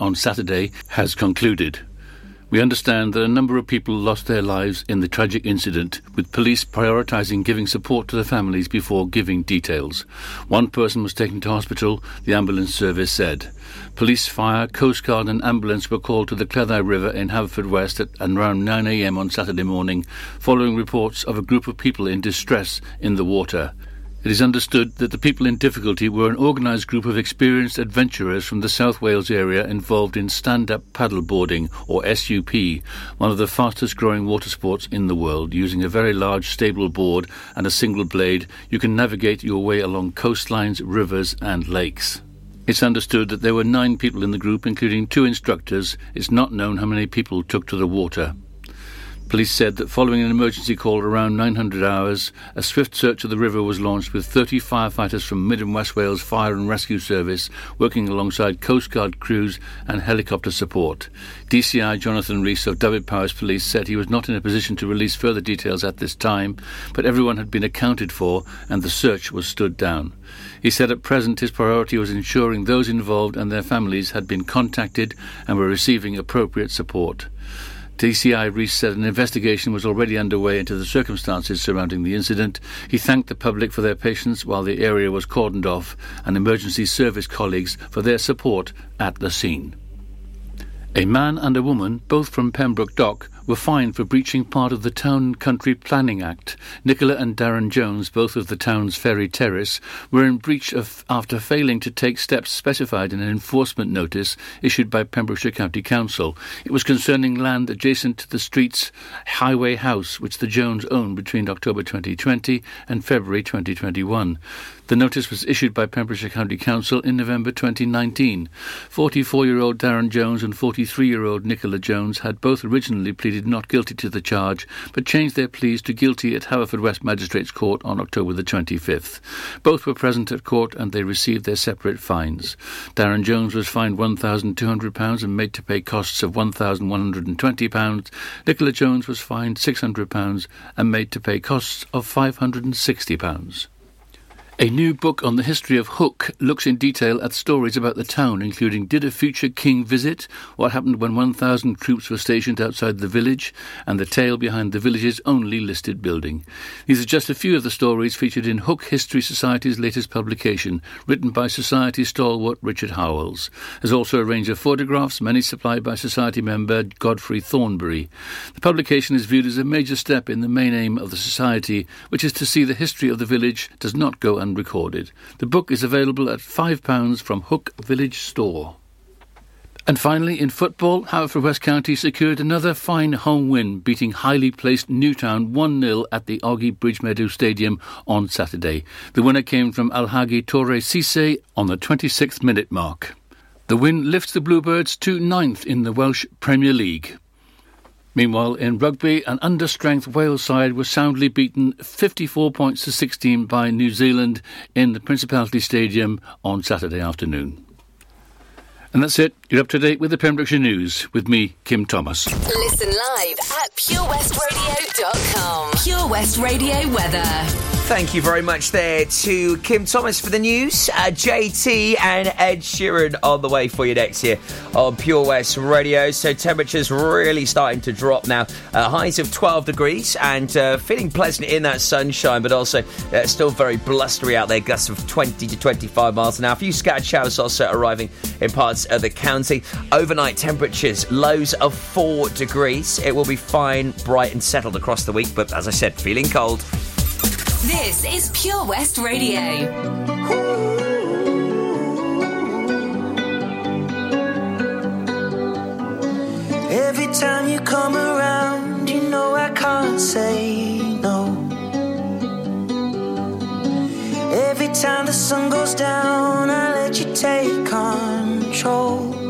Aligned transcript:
on 0.00 0.14
Saturday 0.14 0.72
has 0.88 1.14
concluded. 1.14 1.80
We 2.52 2.60
understand 2.60 3.14
that 3.14 3.22
a 3.22 3.28
number 3.28 3.56
of 3.56 3.66
people 3.66 3.94
lost 3.94 4.26
their 4.26 4.42
lives 4.42 4.84
in 4.86 5.00
the 5.00 5.08
tragic 5.08 5.46
incident, 5.46 6.02
with 6.14 6.32
police 6.32 6.66
prioritising 6.66 7.44
giving 7.44 7.66
support 7.66 8.08
to 8.08 8.16
the 8.16 8.26
families 8.26 8.68
before 8.68 9.08
giving 9.08 9.42
details. 9.42 10.02
One 10.48 10.68
person 10.68 11.02
was 11.02 11.14
taken 11.14 11.40
to 11.40 11.48
hospital, 11.48 12.04
the 12.24 12.34
ambulance 12.34 12.74
service 12.74 13.10
said. 13.10 13.50
Police, 13.96 14.26
fire, 14.26 14.66
Coast 14.66 15.02
Guard, 15.02 15.28
and 15.28 15.42
ambulance 15.42 15.90
were 15.90 15.98
called 15.98 16.28
to 16.28 16.34
the 16.34 16.44
Cleddau 16.44 16.82
River 16.86 17.10
in 17.10 17.30
Haverfordwest 17.30 18.00
at 18.00 18.08
around 18.20 18.66
9 18.66 18.86
a.m. 18.86 19.16
on 19.16 19.30
Saturday 19.30 19.62
morning, 19.62 20.04
following 20.38 20.76
reports 20.76 21.24
of 21.24 21.38
a 21.38 21.42
group 21.42 21.66
of 21.66 21.78
people 21.78 22.06
in 22.06 22.20
distress 22.20 22.82
in 23.00 23.14
the 23.14 23.24
water. 23.24 23.72
It 24.24 24.30
is 24.30 24.40
understood 24.40 24.96
that 24.96 25.10
the 25.10 25.18
people 25.18 25.46
in 25.46 25.56
difficulty 25.56 26.08
were 26.08 26.30
an 26.30 26.36
organised 26.36 26.86
group 26.86 27.06
of 27.06 27.18
experienced 27.18 27.76
adventurers 27.76 28.44
from 28.44 28.60
the 28.60 28.68
South 28.68 29.02
Wales 29.02 29.32
area 29.32 29.66
involved 29.66 30.16
in 30.16 30.28
stand-up 30.28 30.84
paddleboarding, 30.92 31.68
or 31.88 32.06
SUP, 32.14 32.84
one 33.18 33.32
of 33.32 33.38
the 33.38 33.48
fastest 33.48 33.96
growing 33.96 34.24
water 34.24 34.48
sports 34.48 34.86
in 34.92 35.08
the 35.08 35.16
world. 35.16 35.52
Using 35.52 35.82
a 35.82 35.88
very 35.88 36.12
large 36.12 36.50
stable 36.50 36.88
board 36.88 37.28
and 37.56 37.66
a 37.66 37.70
single 37.70 38.04
blade, 38.04 38.46
you 38.70 38.78
can 38.78 38.94
navigate 38.94 39.42
your 39.42 39.64
way 39.64 39.80
along 39.80 40.12
coastlines, 40.12 40.80
rivers 40.84 41.34
and 41.42 41.66
lakes. 41.66 42.22
It's 42.68 42.84
understood 42.84 43.28
that 43.30 43.42
there 43.42 43.54
were 43.54 43.64
nine 43.64 43.98
people 43.98 44.22
in 44.22 44.30
the 44.30 44.38
group, 44.38 44.68
including 44.68 45.08
two 45.08 45.24
instructors. 45.24 45.98
It's 46.14 46.30
not 46.30 46.52
known 46.52 46.76
how 46.76 46.86
many 46.86 47.08
people 47.08 47.42
took 47.42 47.66
to 47.66 47.76
the 47.76 47.88
water. 47.88 48.36
Police 49.32 49.50
said 49.50 49.76
that 49.76 49.88
following 49.88 50.20
an 50.20 50.30
emergency 50.30 50.76
call 50.76 51.00
around 51.00 51.38
900 51.38 51.82
hours, 51.82 52.32
a 52.54 52.62
swift 52.62 52.94
search 52.94 53.24
of 53.24 53.30
the 53.30 53.38
river 53.38 53.62
was 53.62 53.80
launched 53.80 54.12
with 54.12 54.26
30 54.26 54.60
firefighters 54.60 55.26
from 55.26 55.48
Mid 55.48 55.62
and 55.62 55.74
West 55.74 55.96
Wales 55.96 56.20
Fire 56.20 56.52
and 56.52 56.68
Rescue 56.68 56.98
Service 56.98 57.48
working 57.78 58.10
alongside 58.10 58.60
Coast 58.60 58.90
Guard 58.90 59.20
crews 59.20 59.58
and 59.88 60.02
helicopter 60.02 60.50
support. 60.50 61.08
DCI 61.48 61.98
Jonathan 61.98 62.42
Rees 62.42 62.66
of 62.66 62.78
Dyfed-Powys 62.78 63.32
Police 63.32 63.64
said 63.64 63.88
he 63.88 63.96
was 63.96 64.10
not 64.10 64.28
in 64.28 64.34
a 64.34 64.40
position 64.42 64.76
to 64.76 64.86
release 64.86 65.14
further 65.14 65.40
details 65.40 65.82
at 65.82 65.96
this 65.96 66.14
time, 66.14 66.58
but 66.92 67.06
everyone 67.06 67.38
had 67.38 67.50
been 67.50 67.64
accounted 67.64 68.12
for 68.12 68.44
and 68.68 68.82
the 68.82 68.90
search 68.90 69.32
was 69.32 69.46
stood 69.46 69.78
down. 69.78 70.12
He 70.60 70.68
said 70.68 70.90
at 70.90 71.02
present 71.02 71.40
his 71.40 71.50
priority 71.50 71.96
was 71.96 72.10
ensuring 72.10 72.64
those 72.64 72.90
involved 72.90 73.38
and 73.38 73.50
their 73.50 73.62
families 73.62 74.10
had 74.10 74.28
been 74.28 74.44
contacted 74.44 75.14
and 75.48 75.56
were 75.56 75.68
receiving 75.68 76.18
appropriate 76.18 76.70
support. 76.70 77.28
DCI 77.98 78.54
Rees 78.54 78.72
said 78.72 78.96
an 78.96 79.04
investigation 79.04 79.72
was 79.72 79.86
already 79.86 80.18
underway 80.18 80.58
into 80.58 80.74
the 80.74 80.84
circumstances 80.84 81.62
surrounding 81.62 82.02
the 82.02 82.14
incident. 82.14 82.58
He 82.88 82.98
thanked 82.98 83.28
the 83.28 83.34
public 83.34 83.72
for 83.72 83.80
their 83.80 83.94
patience 83.94 84.44
while 84.44 84.62
the 84.62 84.84
area 84.84 85.10
was 85.10 85.26
cordoned 85.26 85.66
off 85.66 85.96
and 86.24 86.36
emergency 86.36 86.86
service 86.86 87.26
colleagues 87.26 87.76
for 87.90 88.02
their 88.02 88.18
support 88.18 88.72
at 88.98 89.16
the 89.16 89.30
scene. 89.30 89.76
A 90.94 91.04
man 91.06 91.38
and 91.38 91.56
a 91.56 91.62
woman, 91.62 92.02
both 92.08 92.28
from 92.28 92.52
Pembroke 92.52 92.94
Dock, 92.96 93.30
were 93.46 93.56
fined 93.56 93.96
for 93.96 94.04
breaching 94.04 94.44
part 94.44 94.72
of 94.72 94.82
the 94.82 94.90
Town 94.90 95.34
Country 95.34 95.74
Planning 95.74 96.22
Act. 96.22 96.56
Nicola 96.84 97.16
and 97.16 97.36
Darren 97.36 97.70
Jones, 97.70 98.10
both 98.10 98.36
of 98.36 98.46
the 98.46 98.56
town's 98.56 98.96
Ferry 98.96 99.28
Terrace, 99.28 99.80
were 100.10 100.24
in 100.24 100.36
breach 100.38 100.72
of 100.72 101.04
after 101.08 101.40
failing 101.40 101.80
to 101.80 101.90
take 101.90 102.18
steps 102.18 102.50
specified 102.50 103.12
in 103.12 103.20
an 103.20 103.28
enforcement 103.28 103.90
notice 103.90 104.36
issued 104.62 104.90
by 104.90 105.04
Pembrokeshire 105.04 105.50
County 105.50 105.82
Council. 105.82 106.36
It 106.64 106.72
was 106.72 106.82
concerning 106.82 107.34
land 107.34 107.70
adjacent 107.70 108.18
to 108.18 108.30
the 108.30 108.38
street's 108.38 108.92
highway 109.26 109.76
house, 109.76 110.20
which 110.20 110.38
the 110.38 110.46
Jones 110.46 110.84
owned 110.86 111.16
between 111.16 111.48
October 111.48 111.82
2020 111.82 112.62
and 112.88 113.04
February 113.04 113.42
2021. 113.42 114.38
The 114.88 114.96
notice 114.96 115.30
was 115.30 115.46
issued 115.46 115.72
by 115.72 115.86
Pembrokeshire 115.86 116.28
County 116.28 116.58
Council 116.58 117.00
in 117.00 117.16
November 117.16 117.50
2019. 117.50 118.50
44-year-old 118.90 119.78
Darren 119.78 120.10
Jones 120.10 120.42
and 120.42 120.54
43-year-old 120.54 121.46
Nicola 121.46 121.78
Jones 121.78 122.18
had 122.18 122.42
both 122.42 122.62
originally 122.62 123.14
pleaded 123.14 123.31
pleaded 123.32 123.48
not 123.48 123.68
guilty 123.68 123.94
to 123.94 124.10
the 124.10 124.20
charge, 124.20 124.68
but 124.92 125.06
changed 125.06 125.36
their 125.36 125.48
pleas 125.48 125.80
to 125.80 125.94
guilty 125.94 126.36
at 126.36 126.42
Haverfordwest 126.42 127.02
Magistrates 127.02 127.50
Court 127.50 127.80
on 127.82 127.98
October 127.98 128.34
the 128.34 128.44
25th. 128.44 129.20
Both 129.62 129.86
were 129.86 129.94
present 129.94 130.30
at 130.30 130.44
court 130.44 130.74
and 130.74 130.92
they 130.92 131.02
received 131.02 131.46
their 131.46 131.56
separate 131.56 131.98
fines. 131.98 132.58
Darren 132.94 133.22
Jones 133.22 133.54
was 133.54 133.68
fined 133.68 133.96
£1,200 133.96 135.22
and 135.22 135.34
made 135.34 135.54
to 135.54 135.62
pay 135.62 135.80
costs 135.80 136.22
of 136.22 136.32
£1,120. 136.32 138.10
Nicola 138.46 138.72
Jones 138.72 139.08
was 139.08 139.18
fined 139.18 139.56
£600 139.56 140.46
and 140.76 140.90
made 140.90 141.10
to 141.10 141.18
pay 141.18 141.40
costs 141.40 141.86
of 141.94 142.06
£560. 142.06 143.66
A 144.58 144.68
new 144.68 144.92
book 144.92 145.24
on 145.24 145.36
the 145.36 145.42
history 145.42 145.78
of 145.78 145.88
Hook 145.88 146.30
looks 146.38 146.66
in 146.66 146.76
detail 146.76 147.20
at 147.22 147.32
stories 147.32 147.76
about 147.76 147.96
the 147.96 148.04
town, 148.04 148.42
including 148.42 148.84
Did 148.84 149.02
a 149.02 149.10
Future 149.10 149.48
King 149.48 149.82
Visit? 149.82 150.28
What 150.56 150.72
happened 150.72 151.00
when 151.00 151.16
1,000 151.16 151.80
troops 151.80 152.10
were 152.10 152.18
stationed 152.18 152.60
outside 152.60 152.98
the 152.98 153.08
village? 153.08 153.54
And 153.86 153.98
the 153.98 154.04
tale 154.04 154.36
behind 154.36 154.72
the 154.72 154.78
village's 154.78 155.22
only 155.24 155.58
listed 155.58 156.02
building. 156.02 156.44
These 156.86 157.00
are 157.00 157.06
just 157.06 157.30
a 157.30 157.34
few 157.34 157.56
of 157.56 157.62
the 157.62 157.70
stories 157.70 158.14
featured 158.14 158.46
in 158.46 158.58
Hook 158.58 158.84
History 158.84 159.22
Society's 159.22 159.80
latest 159.80 160.10
publication, 160.10 160.82
written 161.06 161.30
by 161.30 161.46
Society 161.46 162.04
stalwart 162.04 162.58
Richard 162.60 162.90
Howells. 162.90 163.50
There's 163.80 163.90
also 163.90 164.20
a 164.20 164.24
range 164.24 164.50
of 164.50 164.58
photographs, 164.58 165.22
many 165.22 165.40
supplied 165.40 165.82
by 165.82 165.94
Society 165.94 166.42
member 166.42 166.82
Godfrey 166.82 167.40
Thornbury. 167.40 168.10
The 168.54 168.60
publication 168.60 169.16
is 169.16 169.24
viewed 169.24 169.46
as 169.46 169.56
a 169.56 169.64
major 169.64 169.96
step 169.96 170.28
in 170.28 170.40
the 170.40 170.48
main 170.48 170.74
aim 170.74 170.98
of 170.98 171.10
the 171.10 171.16
Society, 171.16 171.86
which 172.10 172.22
is 172.22 172.34
to 172.34 172.46
see 172.46 172.64
the 172.64 172.74
history 172.74 173.08
of 173.08 173.18
the 173.18 173.26
village 173.26 173.70
does 173.80 173.96
not 173.96 174.20
go 174.20 174.41
unnoticed 174.42 174.58
recorded. 174.58 175.12
The 175.38 175.46
book 175.46 175.70
is 175.70 175.82
available 175.82 176.28
at 176.28 176.40
£5 176.40 177.22
from 177.22 177.42
Hook 177.42 177.70
Village 177.84 178.18
Store. 178.18 178.76
And 179.86 179.98
finally, 179.98 180.38
in 180.40 180.50
football, 180.50 181.04
Haverfordwest 181.06 181.60
County 181.60 181.96
secured 181.96 182.38
another 182.38 182.72
fine 182.72 183.14
home 183.14 183.48
win, 183.48 183.80
beating 183.80 184.12
highly 184.12 184.52
placed 184.52 184.88
Newtown 184.88 185.48
1-0 185.48 186.04
at 186.12 186.26
the 186.26 186.38
Ogi 186.40 186.78
Bridgemeadow 186.78 187.26
Stadium 187.26 187.80
on 188.06 188.28
Saturday. 188.28 188.84
The 189.14 189.22
winner 189.22 189.42
came 189.42 189.72
from 189.72 189.90
Alhagi 189.90 190.44
Touray 190.44 190.80
Sisay 190.80 191.38
on 191.56 191.66
the 191.66 191.76
26th 191.76 192.44
minute 192.44 192.70
mark. 192.70 193.16
The 193.66 193.76
win 193.76 194.10
lifts 194.10 194.32
the 194.32 194.40
Bluebirds 194.40 194.96
to 194.98 195.18
ninth 195.18 195.66
in 195.66 195.82
the 195.82 195.92
Welsh 195.92 196.26
Premier 196.38 196.72
League. 196.72 197.18
Meanwhile, 198.14 198.54
in 198.54 198.78
rugby, 198.78 199.24
an 199.24 199.38
understrength 199.38 200.06
Wales 200.06 200.42
side 200.42 200.74
was 200.74 200.90
soundly 200.90 201.28
beaten 201.28 201.72
54 201.74 202.50
points 202.52 202.84
to 202.84 202.92
16 202.92 203.46
by 203.46 203.70
New 203.70 203.90
Zealand 203.90 204.42
in 204.74 204.92
the 204.92 205.00
Principality 205.00 205.60
Stadium 205.60 206.20
on 206.44 206.62
Saturday 206.62 207.00
afternoon. 207.00 207.64
And 208.92 209.02
that's 209.02 209.18
it. 209.18 209.34
You're 209.48 209.62
up 209.62 209.68
to 209.68 209.78
date 209.78 210.00
with 210.00 210.10
the 210.10 210.18
Pembrokeshire 210.18 210.58
News 210.58 211.10
with 211.14 211.26
me, 211.26 211.56
Kim 211.64 211.86
Thomas. 211.86 212.26
Listen 212.26 212.88
live 212.88 213.38
at 213.62 213.74
purewestradio.com. 213.76 215.70
Pure 215.82 216.08
West 216.08 216.36
Radio 216.36 216.88
weather. 216.90 217.81
Thank 217.84 218.14
you 218.14 218.22
very 218.22 218.40
much 218.40 218.70
there 218.70 219.04
to 219.04 219.58
Kim 219.58 219.84
Thomas 219.84 220.18
for 220.18 220.30
the 220.30 220.38
news. 220.38 220.88
Uh, 220.88 221.10
JT 221.10 222.00
and 222.00 222.28
Ed 222.38 222.60
Sheeran 222.60 223.16
on 223.22 223.42
the 223.42 223.50
way 223.50 223.68
for 223.68 223.84
you 223.84 223.94
next 223.94 224.24
year 224.24 224.38
on 224.74 224.96
Pure 224.96 225.26
West 225.26 225.58
Radio. 225.58 226.10
So 226.10 226.32
temperatures 226.32 226.90
really 226.90 227.44
starting 227.44 227.82
to 227.82 227.92
drop 227.92 228.26
now. 228.26 228.46
Uh, 228.72 228.88
highs 228.88 229.18
of 229.18 229.30
12 229.30 229.66
degrees 229.66 230.16
and 230.16 230.56
uh, 230.56 230.78
feeling 230.78 231.10
pleasant 231.10 231.48
in 231.48 231.64
that 231.64 231.82
sunshine, 231.82 232.40
but 232.40 232.50
also 232.50 232.82
uh, 233.12 233.26
still 233.26 233.50
very 233.50 233.76
blustery 233.76 234.36
out 234.36 234.48
there. 234.48 234.60
Gusts 234.60 234.88
of 234.88 235.06
20 235.06 235.46
to 235.46 235.58
25 235.58 236.14
miles 236.14 236.38
an 236.38 236.46
hour. 236.46 236.52
A 236.52 236.56
few 236.56 236.72
scattered 236.72 237.04
showers 237.04 237.38
also 237.38 237.70
arriving 237.70 238.08
in 238.40 238.50
parts 238.50 238.86
of 238.86 239.02
the 239.02 239.10
county. 239.10 239.62
Overnight 239.90 240.38
temperatures 240.38 241.10
lows 241.10 241.52
of 241.54 241.74
4 241.74 242.30
degrees. 242.30 243.00
It 243.00 243.14
will 243.14 243.26
be 243.26 243.36
fine, 243.36 243.90
bright 244.04 244.32
and 244.32 244.42
settled 244.42 244.76
across 244.76 245.04
the 245.04 245.12
week, 245.12 245.28
but 245.34 245.52
as 245.52 245.68
I 245.68 245.72
said, 245.72 245.94
feeling 246.00 246.28
cold. 246.28 246.64
This 247.64 248.04
is 248.04 248.28
Pure 248.34 248.64
West 248.64 248.98
Radio. 248.98 249.38
Every 256.70 257.06
time 257.14 257.48
you 257.48 257.60
come 257.60 257.94
around, 257.94 258.90
you 258.90 259.02
know 259.02 259.36
I 259.36 259.50
can't 259.50 260.00
say 260.00 260.80
no. 261.00 261.26
Every 264.50 264.68
time 264.74 265.06
the 265.06 265.12
sun 265.12 265.48
goes 265.48 265.76
down, 265.76 266.50
I 266.50 266.74
let 266.74 266.98
you 266.98 267.14
take 267.14 267.64
control. 267.66 269.21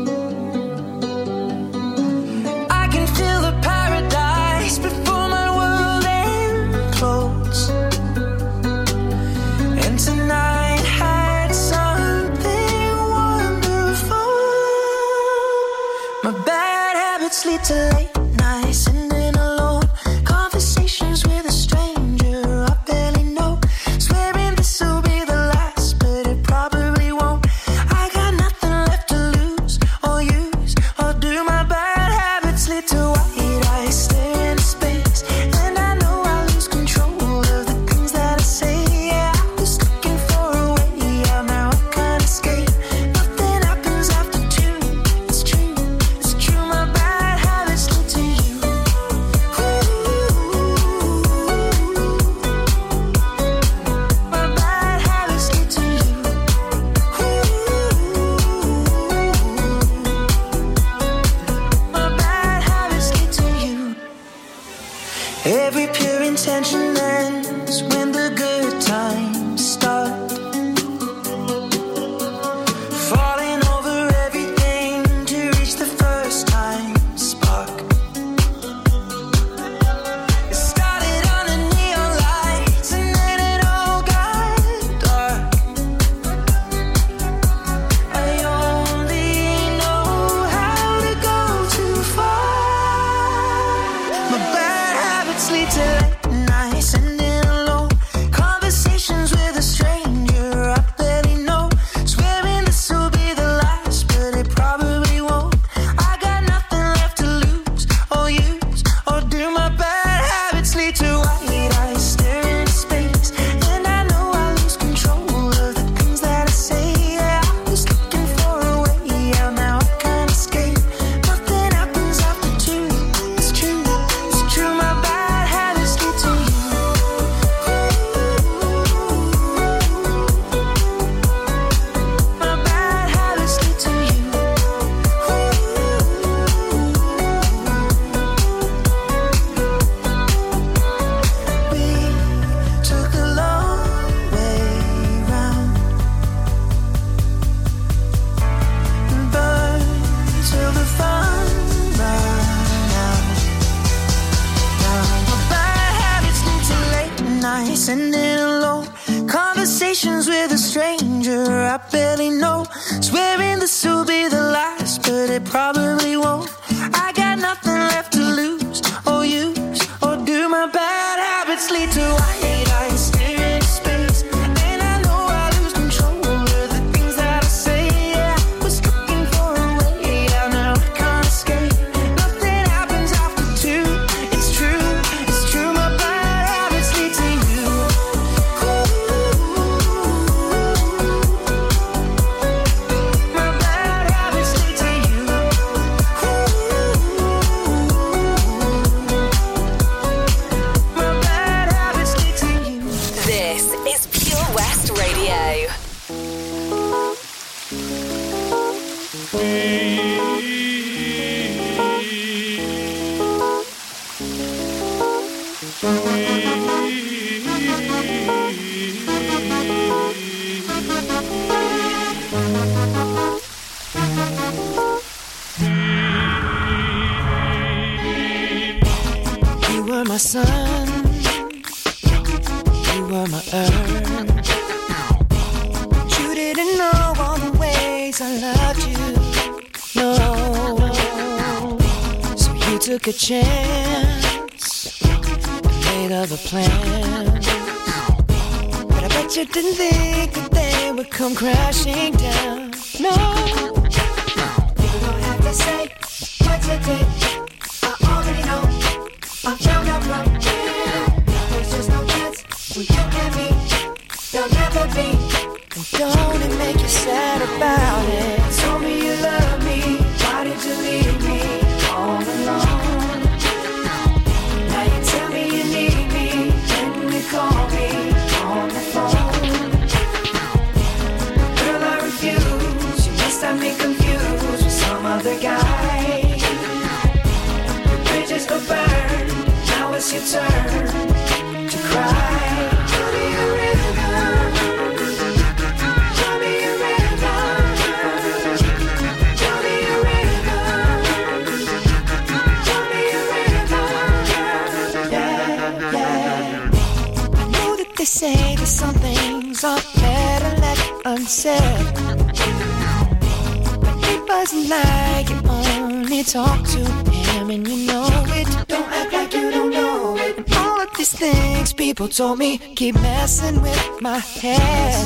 Talk 316.33 316.65
to 316.65 316.83
him 317.11 317.51
and 317.51 317.67
you 317.67 317.85
know 317.85 318.07
it. 318.29 318.47
Don't 318.67 318.91
act 318.91 319.13
like 319.13 319.31
you 319.35 319.51
don't 319.51 319.69
know 319.69 320.17
it. 320.17 320.35
And 320.35 320.53
all 320.55 320.81
of 320.81 320.89
these 320.97 321.13
things 321.13 321.73
people 321.73 322.07
told 322.07 322.39
me 322.39 322.57
keep 322.57 322.95
messing 322.95 323.61
with 323.61 324.01
my 324.01 324.17
head. 324.17 325.05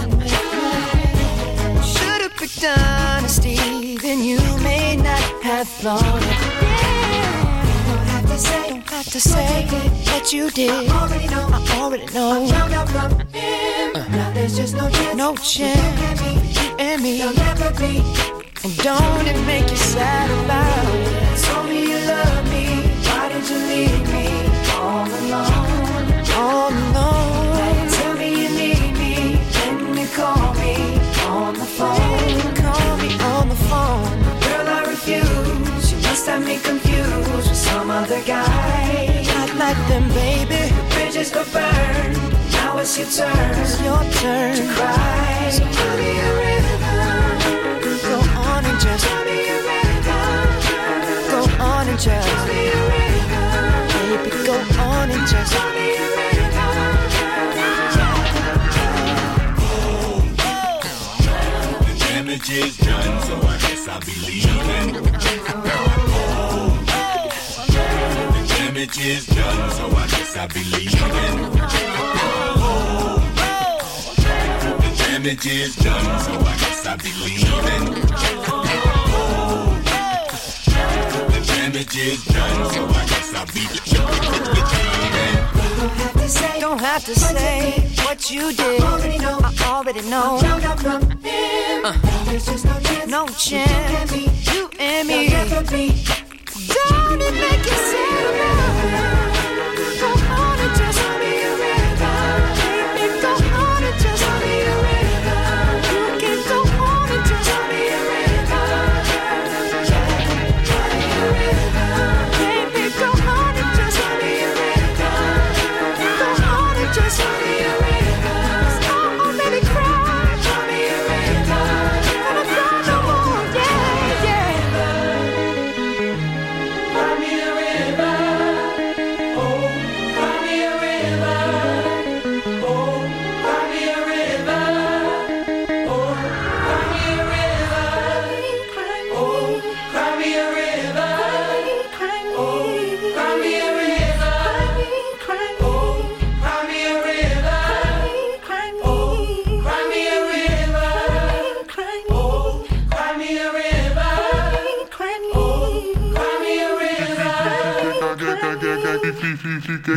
Should've 1.84 2.34
picked 2.38 2.64
honesty, 2.64 3.98
then 3.98 4.24
you 4.24 4.40
may 4.64 4.96
not 4.96 5.20
have 5.44 5.68
thought 5.68 6.24
it. 6.32 6.40
Don't 7.88 8.08
have 8.94 9.10
to 9.12 9.20
say, 9.20 9.66
say 9.66 9.66
that 10.06 10.32
you 10.32 10.50
did. 10.52 10.72
I 10.72 11.02
already 11.02 11.28
know. 11.28 11.46
I 11.52 11.82
already 11.82 12.06
know. 12.14 12.42
I 12.42 12.52
found 12.52 12.74
out 12.74 12.88
from 12.88 13.12
him. 13.36 13.94
Now 14.14 14.32
there's 14.34 14.56
just 14.56 14.76
no 14.78 14.90
chance. 14.90 15.18
No 15.18 15.36
chance. 15.36 16.22
You 16.64 16.76
and 16.80 17.04
me. 17.04 17.18
There'll 17.18 17.34
never 17.34 17.72
be. 17.78 18.37
And 18.64 18.76
don't 18.78 19.28
it 19.28 19.40
make 19.46 19.70
you 19.70 19.78
sad 19.78 20.30
about 20.44 20.96
it? 20.96 21.44
Told 21.44 21.70
me 21.70 21.82
you 21.92 22.00
love 22.08 22.44
me. 22.50 22.66
Why 23.06 23.30
did 23.30 23.48
you 23.50 23.60
leave 23.72 24.06
me 24.12 24.28
all 24.74 25.06
alone? 25.06 26.24
All 26.36 26.72
alone. 26.72 27.90
Tell 27.90 28.16
me 28.16 28.30
you 28.42 28.50
need 28.50 28.94
me. 28.98 29.40
Then 29.54 29.96
you 29.96 30.08
call 30.08 30.54
me 30.56 30.74
on 31.28 31.54
the 31.54 31.70
phone. 31.78 32.56
Call 32.56 32.98
me 32.98 33.10
on 33.34 33.50
the 33.50 33.60
phone. 33.70 34.18
Girl, 34.42 34.68
I 34.68 34.86
refuse. 34.90 35.92
You 35.92 35.98
must 36.08 36.26
have 36.26 36.44
me 36.44 36.58
confused 36.60 37.32
with 37.32 37.56
some 37.56 37.92
other 37.92 38.22
guy. 38.24 39.24
Not 39.36 39.56
like 39.56 39.82
them, 39.88 40.10
baby. 40.10 40.74
The 40.76 40.84
bridges 40.94 41.30
go 41.32 41.44
burn. 41.54 42.14
Now 42.54 42.80
it's 42.80 42.98
your 42.98 43.08
turn. 43.08 43.60
It's 43.60 43.80
your 43.82 44.04
turn 44.22 44.56
to 44.58 44.74
cry. 44.74 45.50
So 45.52 45.64
tell 45.64 45.98
me 45.98 46.20
a 46.20 46.34
rhythm. 46.40 46.77
Go 51.30 51.40
on 51.60 51.88
and 51.88 52.00
just 52.00 52.28
tell 52.28 52.48
me 52.48 52.68
a. 52.68 52.80
Go 54.46 54.58
on 54.84 55.10
and 55.10 55.28
just 55.28 55.54
tell 55.54 55.72
me 55.74 55.88
a. 55.94 56.08
Baby, 56.18 57.10
go 57.26 57.34
on 57.34 57.52
and 57.52 57.68
just 57.68 57.94
tell 57.94 58.16
me 58.18 58.36
a 58.36 58.48
damage 62.28 62.50
is 62.50 62.78
done, 62.78 63.22
so 63.22 63.36
I 63.36 63.58
guess 63.58 63.88
I'll 63.88 64.00
be 64.02 64.16
leaving. 64.26 64.94
The 68.34 68.44
damage 68.58 68.98
is 69.00 69.26
done, 69.28 69.72
so 69.72 69.86
I 69.88 70.08
guess 70.08 70.38
I'll 70.38 70.48
be 70.48 70.64
leaving. 70.64 72.57
The 75.28 75.36
damage 75.36 75.48
is 75.52 75.76
done, 75.76 76.20
so 76.22 76.32
I 76.40 76.56
guess 76.58 76.86
I'll 76.86 76.98
be 76.98 77.12
leaving. 77.26 77.86
The 81.28 81.42
damage 81.46 81.98
is 81.98 82.24
done, 82.28 82.72
so 82.72 82.88
I 82.88 83.06
guess 83.10 83.34
I'll 83.36 83.46
be 83.48 83.68
leaving. 86.32 86.62
Don't 86.62 86.80
have 86.80 87.04
to 87.04 87.14
say 87.14 87.92
what 88.06 88.32
you 88.32 88.54
did. 88.54 88.82
I 88.82 88.86
already 88.90 89.18
know. 89.18 89.40
I 89.44 89.54
already 89.66 90.02
know. 90.10 90.40
Uh, 91.84 91.94
no 93.06 93.28
chance. 93.28 94.16
You 94.54 94.70
and 94.80 95.08
me. 95.10 95.28
Don't 95.28 95.74
it 97.22 97.34
make 97.34 97.66
you 97.66 97.78
sad? 97.92 98.18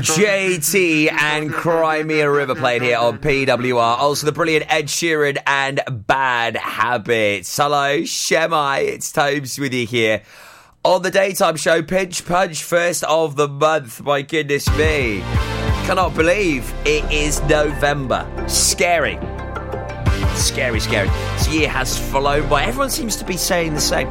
JT 0.00 1.12
and 1.12 1.52
Cry 1.52 2.02
Me 2.02 2.21
a 2.21 2.30
River 2.30 2.54
played 2.54 2.83
here 2.83 2.97
on 2.97 3.19
PWR. 3.19 3.99
Also, 3.99 4.26
the 4.26 4.33
brilliant 4.33 4.64
Ed 4.73 4.87
Sheeran 4.87 5.38
and 5.47 5.80
Bad 6.07 6.57
Habits. 6.57 7.54
Hello, 7.57 8.00
Shwmae. 8.00 8.88
It's 8.88 9.12
Tobes 9.12 9.59
with 9.59 9.75
you 9.75 9.87
here 9.87 10.23
on 10.85 11.02
the 11.02 11.11
daytime 11.11 11.57
show. 11.57 11.83
Pinch 11.83 12.25
Punch, 12.25 12.62
first 12.62 13.04
of 13.04 13.37
the 13.37 13.49
month. 13.49 14.00
My 14.00 14.23
goodness 14.23 14.69
me. 14.76 15.21
Cannot 15.85 16.14
believe 16.14 16.73
it 16.85 17.11
is 17.12 17.42
November. 17.42 18.26
Scary. 18.49 19.19
Scary, 20.40 20.80
scary. 20.80 21.09
This 21.35 21.49
year 21.49 21.68
has 21.68 21.99
flown 22.11 22.49
by. 22.49 22.64
Everyone 22.64 22.88
seems 22.88 23.14
to 23.16 23.25
be 23.25 23.37
saying 23.37 23.75
the 23.75 23.80
same. 23.80 24.09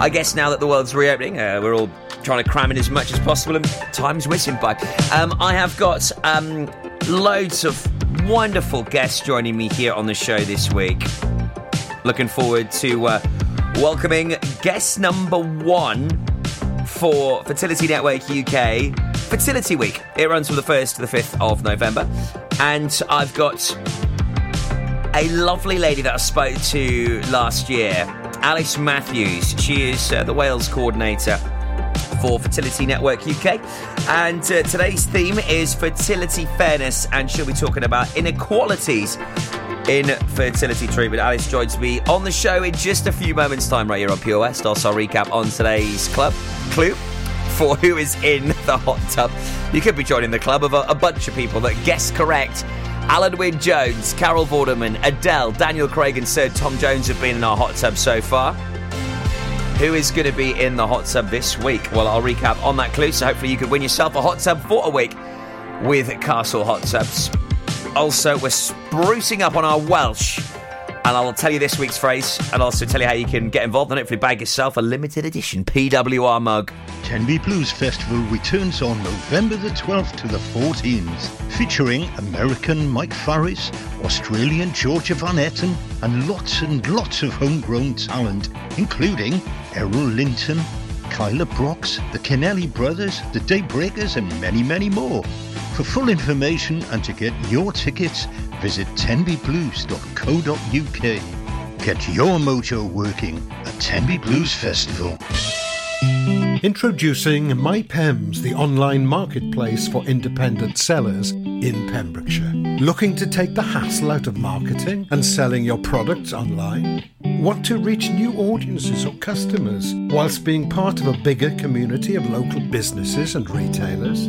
I 0.00 0.10
guess 0.10 0.34
now 0.34 0.50
that 0.50 0.60
the 0.60 0.66
world's 0.66 0.94
reopening, 0.94 1.38
uh, 1.40 1.60
we're 1.62 1.74
all 1.74 1.90
trying 2.22 2.44
to 2.44 2.48
cram 2.48 2.70
in 2.70 2.76
as 2.76 2.90
much 2.90 3.12
as 3.12 3.18
possible, 3.20 3.56
and 3.56 3.64
time's 3.92 4.28
whizzing 4.28 4.56
by. 4.60 4.74
Um, 5.12 5.34
I 5.40 5.54
have 5.54 5.76
got 5.78 6.12
um, 6.24 6.70
loads 7.08 7.64
of 7.64 7.86
wonderful 8.28 8.82
guests 8.84 9.20
joining 9.20 9.56
me 9.56 9.68
here 9.70 9.92
on 9.94 10.06
the 10.06 10.14
show 10.14 10.38
this 10.38 10.72
week. 10.72 11.02
Looking 12.04 12.28
forward 12.28 12.70
to 12.72 13.06
uh, 13.06 13.20
welcoming 13.76 14.36
guest 14.60 15.00
number 15.00 15.38
one 15.38 16.08
for 16.86 17.42
Fertility 17.44 17.88
Network 17.88 18.30
UK 18.30 18.94
Fertility 19.32 19.76
Week. 19.76 20.02
It 20.16 20.28
runs 20.28 20.48
from 20.48 20.56
the 20.56 20.62
1st 20.62 20.96
to 20.96 21.00
the 21.00 21.06
5th 21.06 21.40
of 21.40 21.64
November. 21.64 22.06
And 22.60 23.00
I've 23.08 23.32
got 23.32 23.74
a 25.14 25.28
lovely 25.28 25.78
lady 25.78 26.02
that 26.02 26.14
I 26.14 26.16
spoke 26.16 26.56
to 26.56 27.20
last 27.30 27.68
year, 27.68 28.04
Alice 28.40 28.78
Matthews. 28.78 29.54
She 29.62 29.90
is 29.90 30.10
uh, 30.12 30.24
the 30.24 30.32
Wales 30.32 30.68
coordinator 30.68 31.36
for 32.20 32.38
Fertility 32.38 32.86
Network 32.86 33.26
UK. 33.26 33.60
And 34.08 34.40
uh, 34.40 34.62
today's 34.62 35.04
theme 35.04 35.38
is 35.40 35.74
fertility 35.74 36.46
fairness, 36.56 37.06
and 37.12 37.30
she'll 37.30 37.46
be 37.46 37.52
talking 37.52 37.84
about 37.84 38.16
inequalities 38.16 39.16
in 39.88 40.06
fertility 40.28 40.86
treatment. 40.86 41.20
Alice 41.20 41.50
joins 41.50 41.78
me 41.78 42.00
on 42.02 42.24
the 42.24 42.32
show 42.32 42.62
in 42.62 42.72
just 42.72 43.06
a 43.06 43.12
few 43.12 43.34
moments' 43.34 43.68
time, 43.68 43.88
right 43.88 43.98
here 43.98 44.10
on 44.10 44.18
Pure 44.18 44.40
West. 44.40 44.64
Also, 44.64 44.90
I'll 44.90 44.96
recap 44.96 45.30
on 45.30 45.48
today's 45.50 46.08
club 46.08 46.32
clue 46.70 46.94
for 47.56 47.76
who 47.76 47.98
is 47.98 48.14
in 48.22 48.48
the 48.66 48.78
hot 48.78 49.00
tub. 49.10 49.30
You 49.74 49.82
could 49.82 49.96
be 49.96 50.04
joining 50.04 50.30
the 50.30 50.38
club 50.38 50.64
of 50.64 50.72
a, 50.72 50.82
a 50.88 50.94
bunch 50.94 51.28
of 51.28 51.34
people 51.34 51.60
that 51.60 51.76
guess 51.84 52.10
correct. 52.10 52.64
Alun 53.08 53.36
Wyn 53.36 53.58
Jones, 53.58 54.14
Carol 54.14 54.46
Vorderman, 54.46 54.98
Adele, 55.04 55.52
Daniel 55.52 55.88
Craig, 55.88 56.16
and 56.16 56.26
Sir 56.26 56.48
Tom 56.48 56.78
Jones 56.78 57.06
have 57.08 57.20
been 57.20 57.36
in 57.36 57.44
our 57.44 57.56
hot 57.56 57.76
tub 57.76 57.96
so 57.96 58.20
far. 58.20 58.54
Who 59.74 59.94
is 59.94 60.10
going 60.10 60.26
to 60.26 60.36
be 60.36 60.52
in 60.52 60.76
the 60.76 60.86
hot 60.86 61.06
tub 61.06 61.28
this 61.28 61.58
week? 61.58 61.90
Well, 61.92 62.08
I'll 62.08 62.22
recap 62.22 62.62
on 62.62 62.76
that 62.76 62.92
clue, 62.92 63.12
so 63.12 63.26
hopefully 63.26 63.50
you 63.50 63.56
could 63.58 63.70
win 63.70 63.82
yourself 63.82 64.14
a 64.14 64.22
hot 64.22 64.38
tub 64.38 64.60
for 64.62 64.86
a 64.86 64.90
week 64.90 65.14
with 65.82 66.08
Castle 66.20 66.64
Hot 66.64 66.82
Tubs. 66.84 67.30
Also, 67.96 68.38
we're 68.38 68.48
sprucing 68.48 69.40
up 69.40 69.56
on 69.56 69.64
our 69.64 69.78
Welsh, 69.78 70.38
and 71.04 71.16
I'll 71.16 71.32
tell 71.32 71.50
you 71.50 71.58
this 71.58 71.78
week's 71.78 71.98
phrase, 71.98 72.38
and 72.52 72.62
also 72.62 72.86
tell 72.86 73.00
you 73.00 73.06
how 73.06 73.14
you 73.14 73.26
can 73.26 73.50
get 73.50 73.64
involved 73.64 73.90
and 73.90 73.98
hopefully 73.98 74.18
bag 74.18 74.40
yourself 74.40 74.76
a 74.76 74.80
limited 74.80 75.24
edition 75.24 75.64
PWR 75.64 76.40
mug. 76.40 76.72
Tenby 77.02 77.38
Blues 77.38 77.72
Festival 77.72 78.18
returns 78.30 78.82
on 78.82 78.96
November 79.02 79.56
the 79.56 79.70
12th 79.70 80.16
to 80.16 80.28
the 80.28 80.38
14th, 80.38 81.52
featuring 81.52 82.04
American 82.18 82.88
Mike 82.88 83.12
Farris, 83.12 83.70
Australian 84.04 84.72
Georgia 84.72 85.14
Van 85.14 85.36
Etten, 85.36 85.74
and 86.02 86.28
lots 86.28 86.62
and 86.62 86.86
lots 86.88 87.22
of 87.22 87.32
homegrown 87.32 87.94
talent, 87.94 88.48
including 88.78 89.40
Errol 89.74 89.90
Linton, 89.90 90.60
Kyla 91.10 91.46
Brox, 91.46 91.96
the 92.12 92.18
Kennelly 92.18 92.72
Brothers, 92.72 93.20
the 93.32 93.40
Daybreakers, 93.40 94.16
and 94.16 94.28
many, 94.40 94.62
many 94.62 94.88
more. 94.88 95.22
For 95.74 95.84
full 95.84 96.10
information 96.10 96.82
and 96.90 97.02
to 97.04 97.14
get 97.14 97.32
your 97.50 97.72
tickets, 97.72 98.26
visit 98.60 98.86
tenbyblues.co.uk. 98.88 101.82
Get 101.82 102.08
your 102.08 102.38
mojo 102.38 102.90
working 102.90 103.38
at 103.50 103.80
Tenby 103.80 104.18
Blues 104.18 104.54
Festival. 104.54 105.16
Introducing 106.62 107.48
MyPems, 107.48 108.42
the 108.42 108.52
online 108.54 109.06
marketplace 109.06 109.88
for 109.88 110.04
independent 110.04 110.76
sellers 110.76 111.30
in 111.30 111.90
Pembrokeshire. 111.90 112.52
Looking 112.78 113.16
to 113.16 113.26
take 113.26 113.54
the 113.54 113.62
hassle 113.62 114.10
out 114.10 114.26
of 114.26 114.36
marketing 114.36 115.08
and 115.10 115.24
selling 115.24 115.64
your 115.64 115.78
products 115.78 116.34
online? 116.34 117.04
Want 117.24 117.64
to 117.66 117.78
reach 117.78 118.10
new 118.10 118.34
audiences 118.34 119.06
or 119.06 119.14
customers 119.14 119.94
whilst 120.12 120.44
being 120.44 120.68
part 120.68 121.00
of 121.00 121.06
a 121.06 121.16
bigger 121.18 121.50
community 121.56 122.14
of 122.14 122.28
local 122.28 122.60
businesses 122.60 123.34
and 123.34 123.48
retailers? 123.50 124.28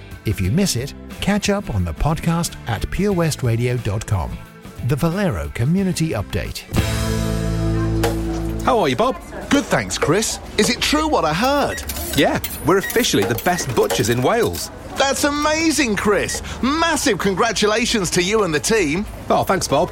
If 0.25 0.39
you 0.39 0.51
miss 0.51 0.75
it, 0.75 0.93
catch 1.19 1.49
up 1.49 1.73
on 1.73 1.83
the 1.83 1.93
podcast 1.93 2.55
at 2.67 2.81
purewestradio.com. 2.83 4.37
The 4.87 4.95
Valero 4.95 5.49
Community 5.53 6.09
Update. 6.09 6.59
How 8.63 8.79
are 8.79 8.87
you, 8.87 8.95
Bob? 8.95 9.15
Good, 9.49 9.65
thanks, 9.65 9.97
Chris. 9.97 10.39
Is 10.57 10.69
it 10.69 10.79
true 10.81 11.07
what 11.07 11.25
I 11.25 11.33
heard? 11.33 11.83
Yeah, 12.15 12.39
we're 12.65 12.77
officially 12.77 13.23
the 13.23 13.41
best 13.43 13.75
butchers 13.75 14.09
in 14.09 14.21
Wales. 14.21 14.69
That's 14.97 15.23
amazing, 15.23 15.95
Chris. 15.95 16.41
Massive 16.61 17.17
congratulations 17.17 18.11
to 18.11 18.21
you 18.21 18.43
and 18.43 18.53
the 18.53 18.59
team. 18.59 19.05
Oh, 19.29 19.43
thanks, 19.43 19.67
Bob. 19.67 19.91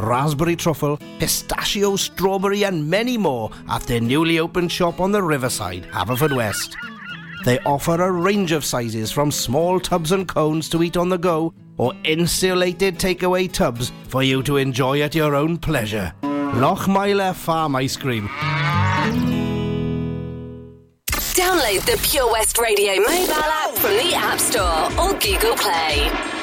raspberry 0.00 0.56
truffle, 0.56 0.98
pistachio, 1.18 1.96
strawberry, 1.96 2.64
and 2.64 2.88
many 2.88 3.16
more 3.16 3.50
at 3.68 3.82
their 3.82 4.00
newly 4.00 4.38
opened 4.38 4.72
shop 4.72 5.00
on 5.00 5.12
the 5.12 5.22
riverside, 5.22 5.84
Haverfordwest. 5.92 6.74
They 7.44 7.58
offer 7.60 8.00
a 8.02 8.10
range 8.10 8.52
of 8.52 8.64
sizes 8.64 9.12
from 9.12 9.30
small 9.30 9.80
tubs 9.80 10.12
and 10.12 10.26
cones 10.26 10.68
to 10.70 10.82
eat 10.82 10.96
on 10.96 11.08
the 11.08 11.18
go 11.18 11.54
or 11.76 11.94
insulated 12.04 12.98
takeaway 12.98 13.50
tubs 13.50 13.92
for 14.08 14.22
you 14.22 14.42
to 14.42 14.56
enjoy 14.56 15.00
at 15.02 15.14
your 15.14 15.34
own 15.34 15.56
pleasure. 15.56 16.12
Lochmeyler 16.22 17.34
Farm 17.34 17.76
Ice 17.76 17.96
Cream. 17.96 18.28
Download 21.38 21.84
the 21.86 21.98
Pure 22.02 22.32
West 22.32 22.58
Radio 22.58 22.96
mobile 22.96 23.32
app 23.32 23.74
from 23.76 23.92
the 23.92 24.12
App 24.14 24.40
Store 24.40 24.86
or 25.00 25.12
Google 25.20 25.56
Play. 25.56 26.37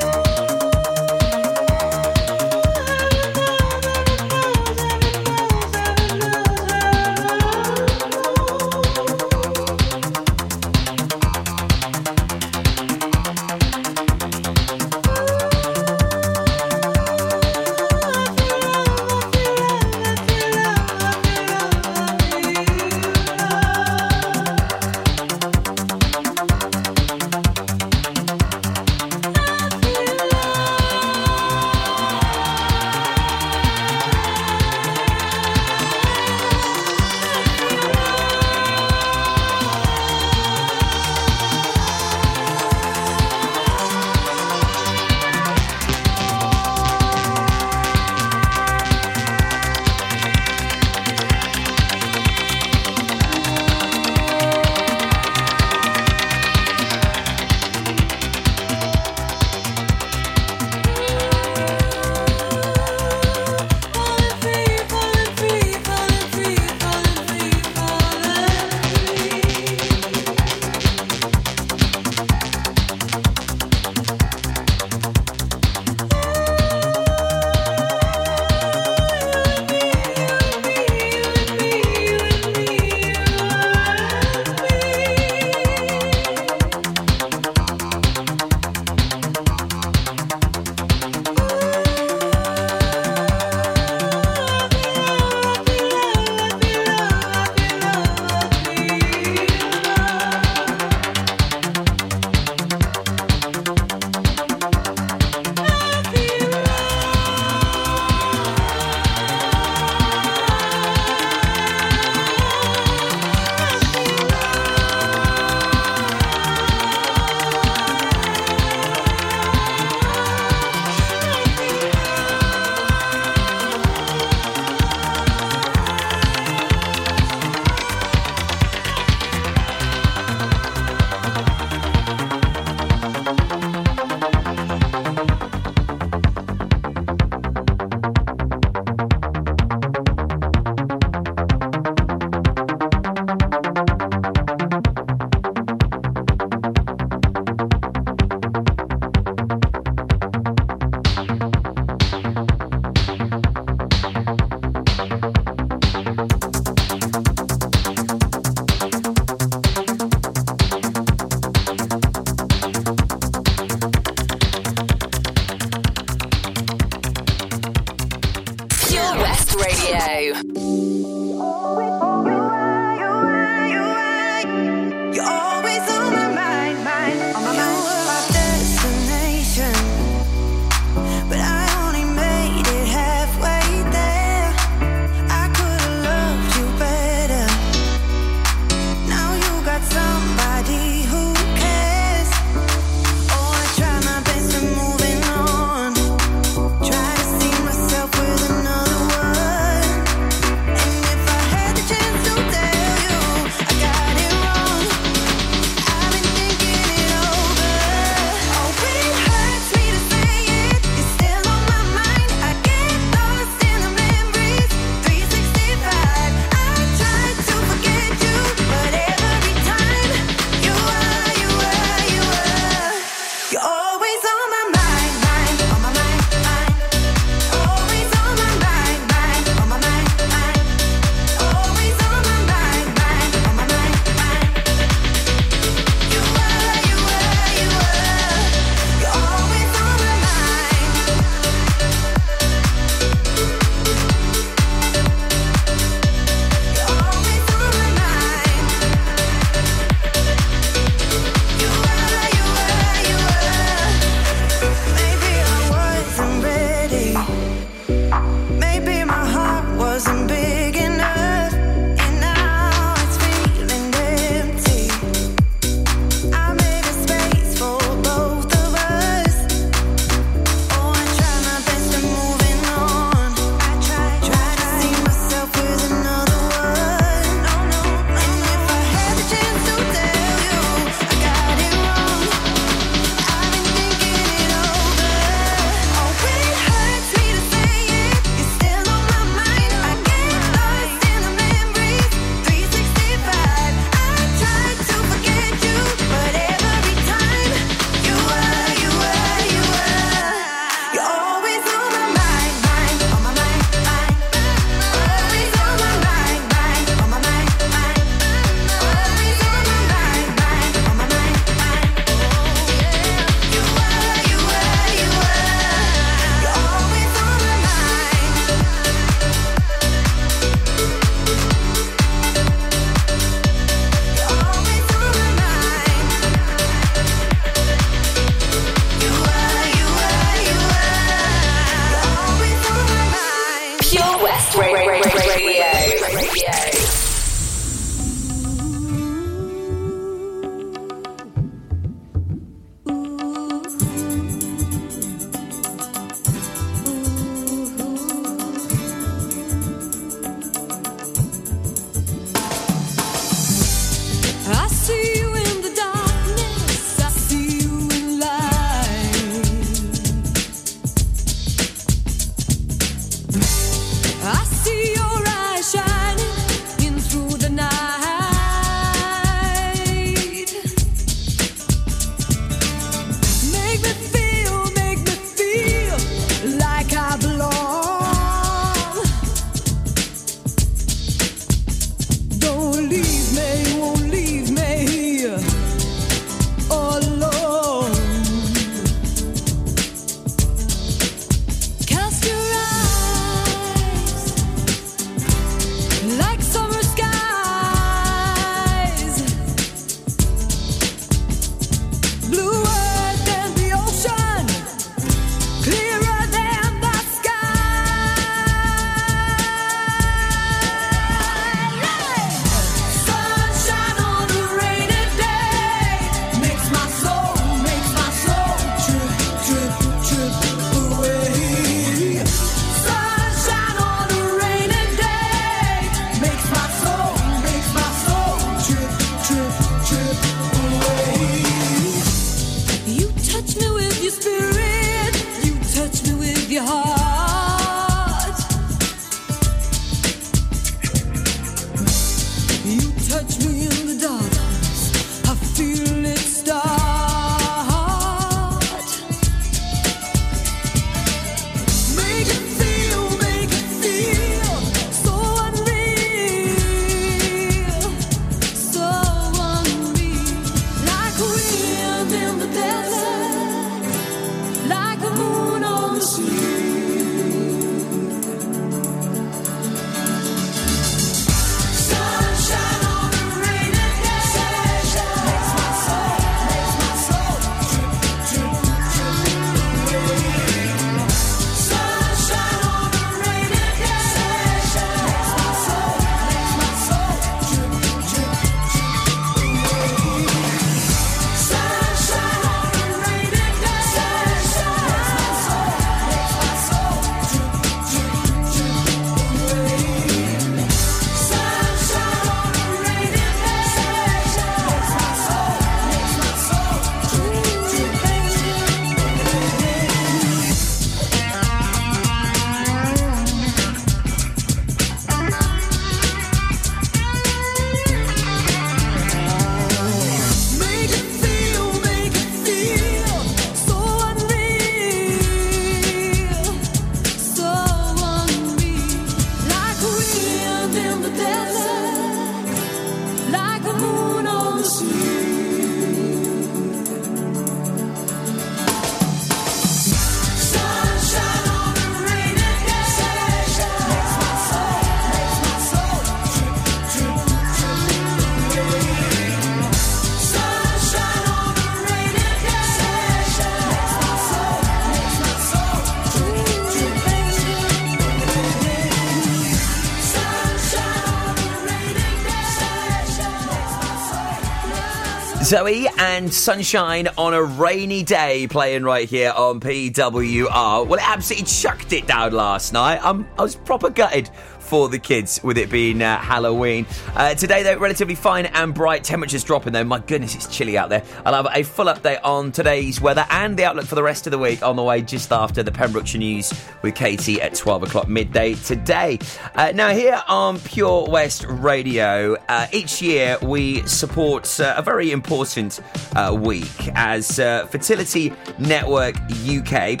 Zoe 565.46 565.86
and 565.96 566.34
Sunshine 566.34 567.06
on 567.16 567.32
a 567.32 567.40
rainy 567.40 568.02
day 568.02 568.48
playing 568.48 568.82
right 568.82 569.08
here 569.08 569.30
on 569.30 569.60
PWR. 569.60 570.84
Well, 570.84 570.98
it 570.98 571.08
absolutely 571.08 571.46
chucked 571.46 571.92
it 571.92 572.08
down 572.08 572.32
last 572.32 572.72
night. 572.72 572.98
I'm, 573.00 573.28
I 573.38 573.42
was 573.42 573.54
proper 573.54 573.88
gutted 573.88 574.28
for 574.66 574.88
the 574.88 574.98
kids 574.98 575.40
with 575.42 575.58
it 575.58 575.70
being 575.70 576.02
uh, 576.02 576.18
Halloween. 576.18 576.86
Uh, 577.14 577.34
today, 577.34 577.62
though, 577.62 577.78
relatively 577.78 578.14
fine 578.14 578.46
and 578.46 578.74
bright. 578.74 579.04
Temperatures 579.04 579.44
dropping, 579.44 579.72
though. 579.72 579.84
My 579.84 580.00
goodness, 580.00 580.34
it's 580.34 580.46
chilly 580.54 580.76
out 580.76 580.88
there. 580.88 581.02
I'll 581.24 581.34
have 581.34 581.48
a 581.54 581.62
full 581.62 581.86
update 581.86 582.20
on 582.24 582.52
today's 582.52 583.00
weather 583.00 583.24
and 583.30 583.56
the 583.56 583.64
outlook 583.64 583.86
for 583.86 583.94
the 583.94 584.02
rest 584.02 584.26
of 584.26 584.32
the 584.32 584.38
week 584.38 584.62
on 584.62 584.76
the 584.76 584.82
way 584.82 585.02
just 585.02 585.32
after 585.32 585.62
the 585.62 585.72
Pembrokeshire 585.72 586.18
News 586.18 586.52
with 586.82 586.94
Katie 586.94 587.40
at 587.40 587.54
12 587.54 587.84
o'clock 587.84 588.08
midday 588.08 588.54
today. 588.54 589.18
Uh, 589.54 589.72
now, 589.74 589.90
here 589.90 590.20
on 590.28 590.58
Pure 590.60 591.08
West 591.10 591.44
Radio, 591.48 592.36
uh, 592.48 592.66
each 592.72 593.00
year 593.00 593.38
we 593.42 593.86
support 593.86 594.58
uh, 594.60 594.74
a 594.76 594.82
very 594.82 595.12
important 595.12 595.80
uh, 596.14 596.36
week 596.38 596.90
as 596.94 597.36
Fertility 597.36 598.32
Network 598.58 599.16
UK 599.48 600.00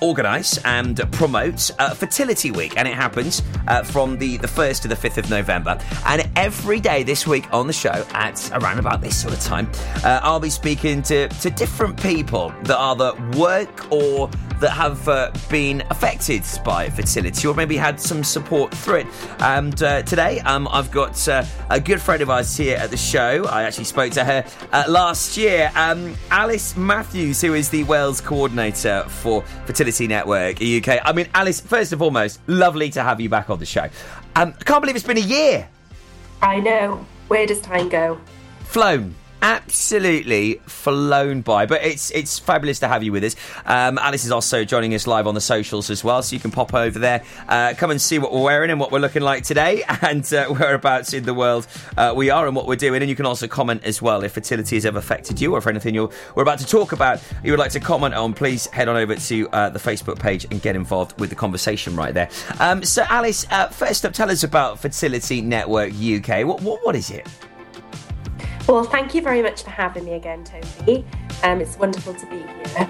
organise 0.00 0.58
and 0.64 1.00
promotes 1.12 1.70
Fertility 1.94 2.50
Week, 2.50 2.76
and 2.76 2.88
it 2.88 2.94
happens. 2.94 3.42
Uh, 3.74 3.82
from 3.82 4.16
the, 4.18 4.36
the 4.36 4.46
1st 4.46 4.82
to 4.82 4.86
the 4.88 4.94
5th 4.94 5.18
of 5.18 5.28
November. 5.30 5.76
And 6.06 6.23
every 6.36 6.80
day 6.80 7.02
this 7.02 7.26
week 7.26 7.52
on 7.52 7.66
the 7.66 7.72
show 7.72 8.06
at 8.12 8.50
around 8.52 8.78
about 8.78 9.00
this 9.00 9.20
sort 9.20 9.34
of 9.34 9.40
time, 9.40 9.70
uh, 10.04 10.20
I'll 10.22 10.40
be 10.40 10.50
speaking 10.50 11.02
to, 11.02 11.28
to 11.28 11.50
different 11.50 12.00
people 12.00 12.52
that 12.64 12.78
either 12.78 13.14
work 13.38 13.92
or 13.92 14.28
that 14.60 14.70
have 14.70 15.08
uh, 15.08 15.30
been 15.50 15.82
affected 15.90 16.42
by 16.64 16.88
fertility 16.88 17.46
or 17.46 17.54
maybe 17.54 17.76
had 17.76 18.00
some 18.00 18.24
support 18.24 18.74
through 18.74 19.00
it. 19.00 19.06
And 19.40 19.82
uh, 19.82 20.02
today 20.02 20.40
um, 20.40 20.68
I've 20.70 20.90
got 20.90 21.26
uh, 21.28 21.44
a 21.70 21.80
good 21.80 22.00
friend 22.00 22.22
of 22.22 22.30
ours 22.30 22.56
here 22.56 22.76
at 22.76 22.90
the 22.90 22.96
show. 22.96 23.44
I 23.46 23.64
actually 23.64 23.84
spoke 23.84 24.12
to 24.12 24.24
her 24.24 24.44
uh, 24.72 24.84
last 24.88 25.36
year, 25.36 25.70
um, 25.74 26.14
Alice 26.30 26.76
Matthews, 26.76 27.40
who 27.40 27.54
is 27.54 27.68
the 27.68 27.84
Wales 27.84 28.20
coordinator 28.20 29.04
for 29.08 29.42
Fertility 29.66 30.06
Network 30.06 30.62
UK. 30.62 31.00
I 31.04 31.12
mean, 31.12 31.28
Alice, 31.34 31.60
first 31.60 31.92
and 31.92 31.98
foremost, 31.98 32.40
lovely 32.46 32.90
to 32.90 33.02
have 33.02 33.20
you 33.20 33.28
back 33.28 33.50
on 33.50 33.58
the 33.58 33.66
show. 33.66 33.88
Um, 34.36 34.54
I 34.58 34.64
can't 34.64 34.80
believe 34.80 34.96
it's 34.96 35.06
been 35.06 35.18
a 35.18 35.20
year. 35.20 35.68
I 36.44 36.60
know. 36.60 37.06
Where 37.28 37.46
does 37.46 37.60
time 37.60 37.88
go? 37.88 38.18
flown 38.64 39.14
absolutely 39.44 40.54
flown 40.64 41.42
by 41.42 41.66
but 41.66 41.84
it's 41.84 42.10
it's 42.12 42.38
fabulous 42.38 42.78
to 42.78 42.88
have 42.88 43.02
you 43.02 43.12
with 43.12 43.22
us. 43.22 43.36
Um, 43.66 43.98
alice 43.98 44.24
is 44.24 44.30
also 44.30 44.64
joining 44.64 44.94
us 44.94 45.06
live 45.06 45.26
on 45.26 45.34
the 45.34 45.40
socials 45.40 45.90
as 45.90 46.02
well 46.02 46.22
so 46.22 46.34
you 46.34 46.40
can 46.40 46.50
pop 46.50 46.72
over 46.72 46.98
there 46.98 47.22
uh, 47.50 47.74
come 47.76 47.90
and 47.90 48.00
see 48.00 48.18
what 48.18 48.32
we're 48.32 48.42
wearing 48.42 48.70
and 48.70 48.80
what 48.80 48.90
we're 48.90 49.00
looking 49.00 49.20
like 49.20 49.44
today 49.44 49.82
and 50.00 50.32
uh, 50.32 50.46
whereabouts 50.46 51.12
in 51.12 51.24
the 51.24 51.34
world 51.34 51.66
uh, 51.98 52.14
we 52.16 52.30
are 52.30 52.46
and 52.46 52.56
what 52.56 52.66
we're 52.66 52.74
doing. 52.74 53.02
And 53.02 53.10
you 53.10 53.14
can 53.14 53.26
also 53.26 53.46
comment 53.46 53.84
as 53.84 54.00
well 54.00 54.24
if 54.24 54.32
fertility 54.32 54.76
has 54.76 54.86
ever 54.86 54.98
affected 54.98 55.38
you 55.38 55.54
or 55.54 55.58
if 55.58 55.66
anything 55.66 55.94
you're 55.94 56.10
we're 56.34 56.42
about 56.42 56.58
to 56.60 56.66
talk 56.66 56.92
about 56.92 57.22
you 57.42 57.52
would 57.52 57.60
like 57.60 57.72
to 57.72 57.80
comment 57.80 58.14
on 58.14 58.32
please 58.32 58.64
head 58.68 58.88
on 58.88 58.96
over 58.96 59.14
to 59.14 59.48
uh, 59.50 59.68
the 59.68 59.78
facebook 59.78 60.18
page 60.18 60.46
and 60.50 60.62
get 60.62 60.74
involved 60.74 61.20
with 61.20 61.28
the 61.28 61.36
conversation 61.36 61.94
right 61.94 62.14
there. 62.14 62.30
Um, 62.60 62.82
so 62.82 63.04
alice 63.10 63.46
uh, 63.50 63.68
first 63.68 64.06
up 64.06 64.14
tell 64.14 64.30
us 64.30 64.42
about 64.42 64.78
fertility 64.78 65.42
network 65.42 65.92
uk 65.92 66.28
what, 66.46 66.62
what, 66.62 66.80
what 66.86 66.96
is 66.96 67.10
it 67.10 67.28
Well, 68.66 68.82
thank 68.82 69.14
you 69.14 69.20
very 69.20 69.42
much 69.42 69.62
for 69.62 69.68
having 69.68 70.06
me 70.06 70.14
again, 70.14 70.42
Toby. 70.42 71.04
Um, 71.42 71.60
it's 71.60 71.76
wonderful 71.76 72.14
to 72.14 72.26
be 72.26 72.38
here. 72.38 72.88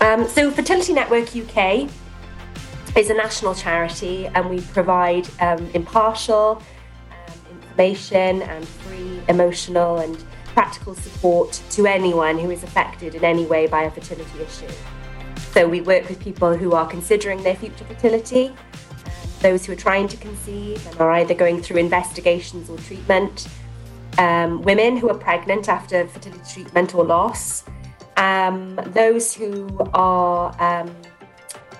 Um, 0.00 0.28
so, 0.28 0.48
Fertility 0.52 0.92
Network 0.92 1.34
UK 1.34 1.90
is 2.96 3.10
a 3.10 3.14
national 3.14 3.56
charity, 3.56 4.26
and 4.28 4.48
we 4.48 4.60
provide 4.60 5.28
um, 5.40 5.68
impartial 5.74 6.62
um, 7.10 7.34
information 7.50 8.42
and 8.42 8.66
free 8.68 9.20
emotional 9.28 9.98
and 9.98 10.24
practical 10.54 10.94
support 10.94 11.60
to 11.70 11.86
anyone 11.88 12.38
who 12.38 12.52
is 12.52 12.62
affected 12.62 13.16
in 13.16 13.24
any 13.24 13.44
way 13.44 13.66
by 13.66 13.82
a 13.82 13.90
fertility 13.90 14.40
issue. 14.40 14.72
So, 15.50 15.68
we 15.68 15.80
work 15.80 16.08
with 16.08 16.20
people 16.20 16.56
who 16.56 16.74
are 16.74 16.86
considering 16.86 17.42
their 17.42 17.56
future 17.56 17.84
fertility, 17.84 18.54
those 19.40 19.66
who 19.66 19.72
are 19.72 19.76
trying 19.76 20.06
to 20.06 20.16
conceive 20.16 20.86
and 20.86 21.00
are 21.00 21.10
either 21.10 21.34
going 21.34 21.60
through 21.60 21.78
investigations 21.78 22.70
or 22.70 22.78
treatment 22.78 23.48
um, 24.18 24.62
women 24.62 24.96
who 24.96 25.08
are 25.08 25.16
pregnant 25.16 25.68
after 25.68 26.06
fertility 26.06 26.42
treatment 26.52 26.94
or 26.94 27.04
loss, 27.04 27.64
um, 28.16 28.78
those 28.88 29.32
who 29.32 29.68
are 29.94 30.54
um, 30.60 30.94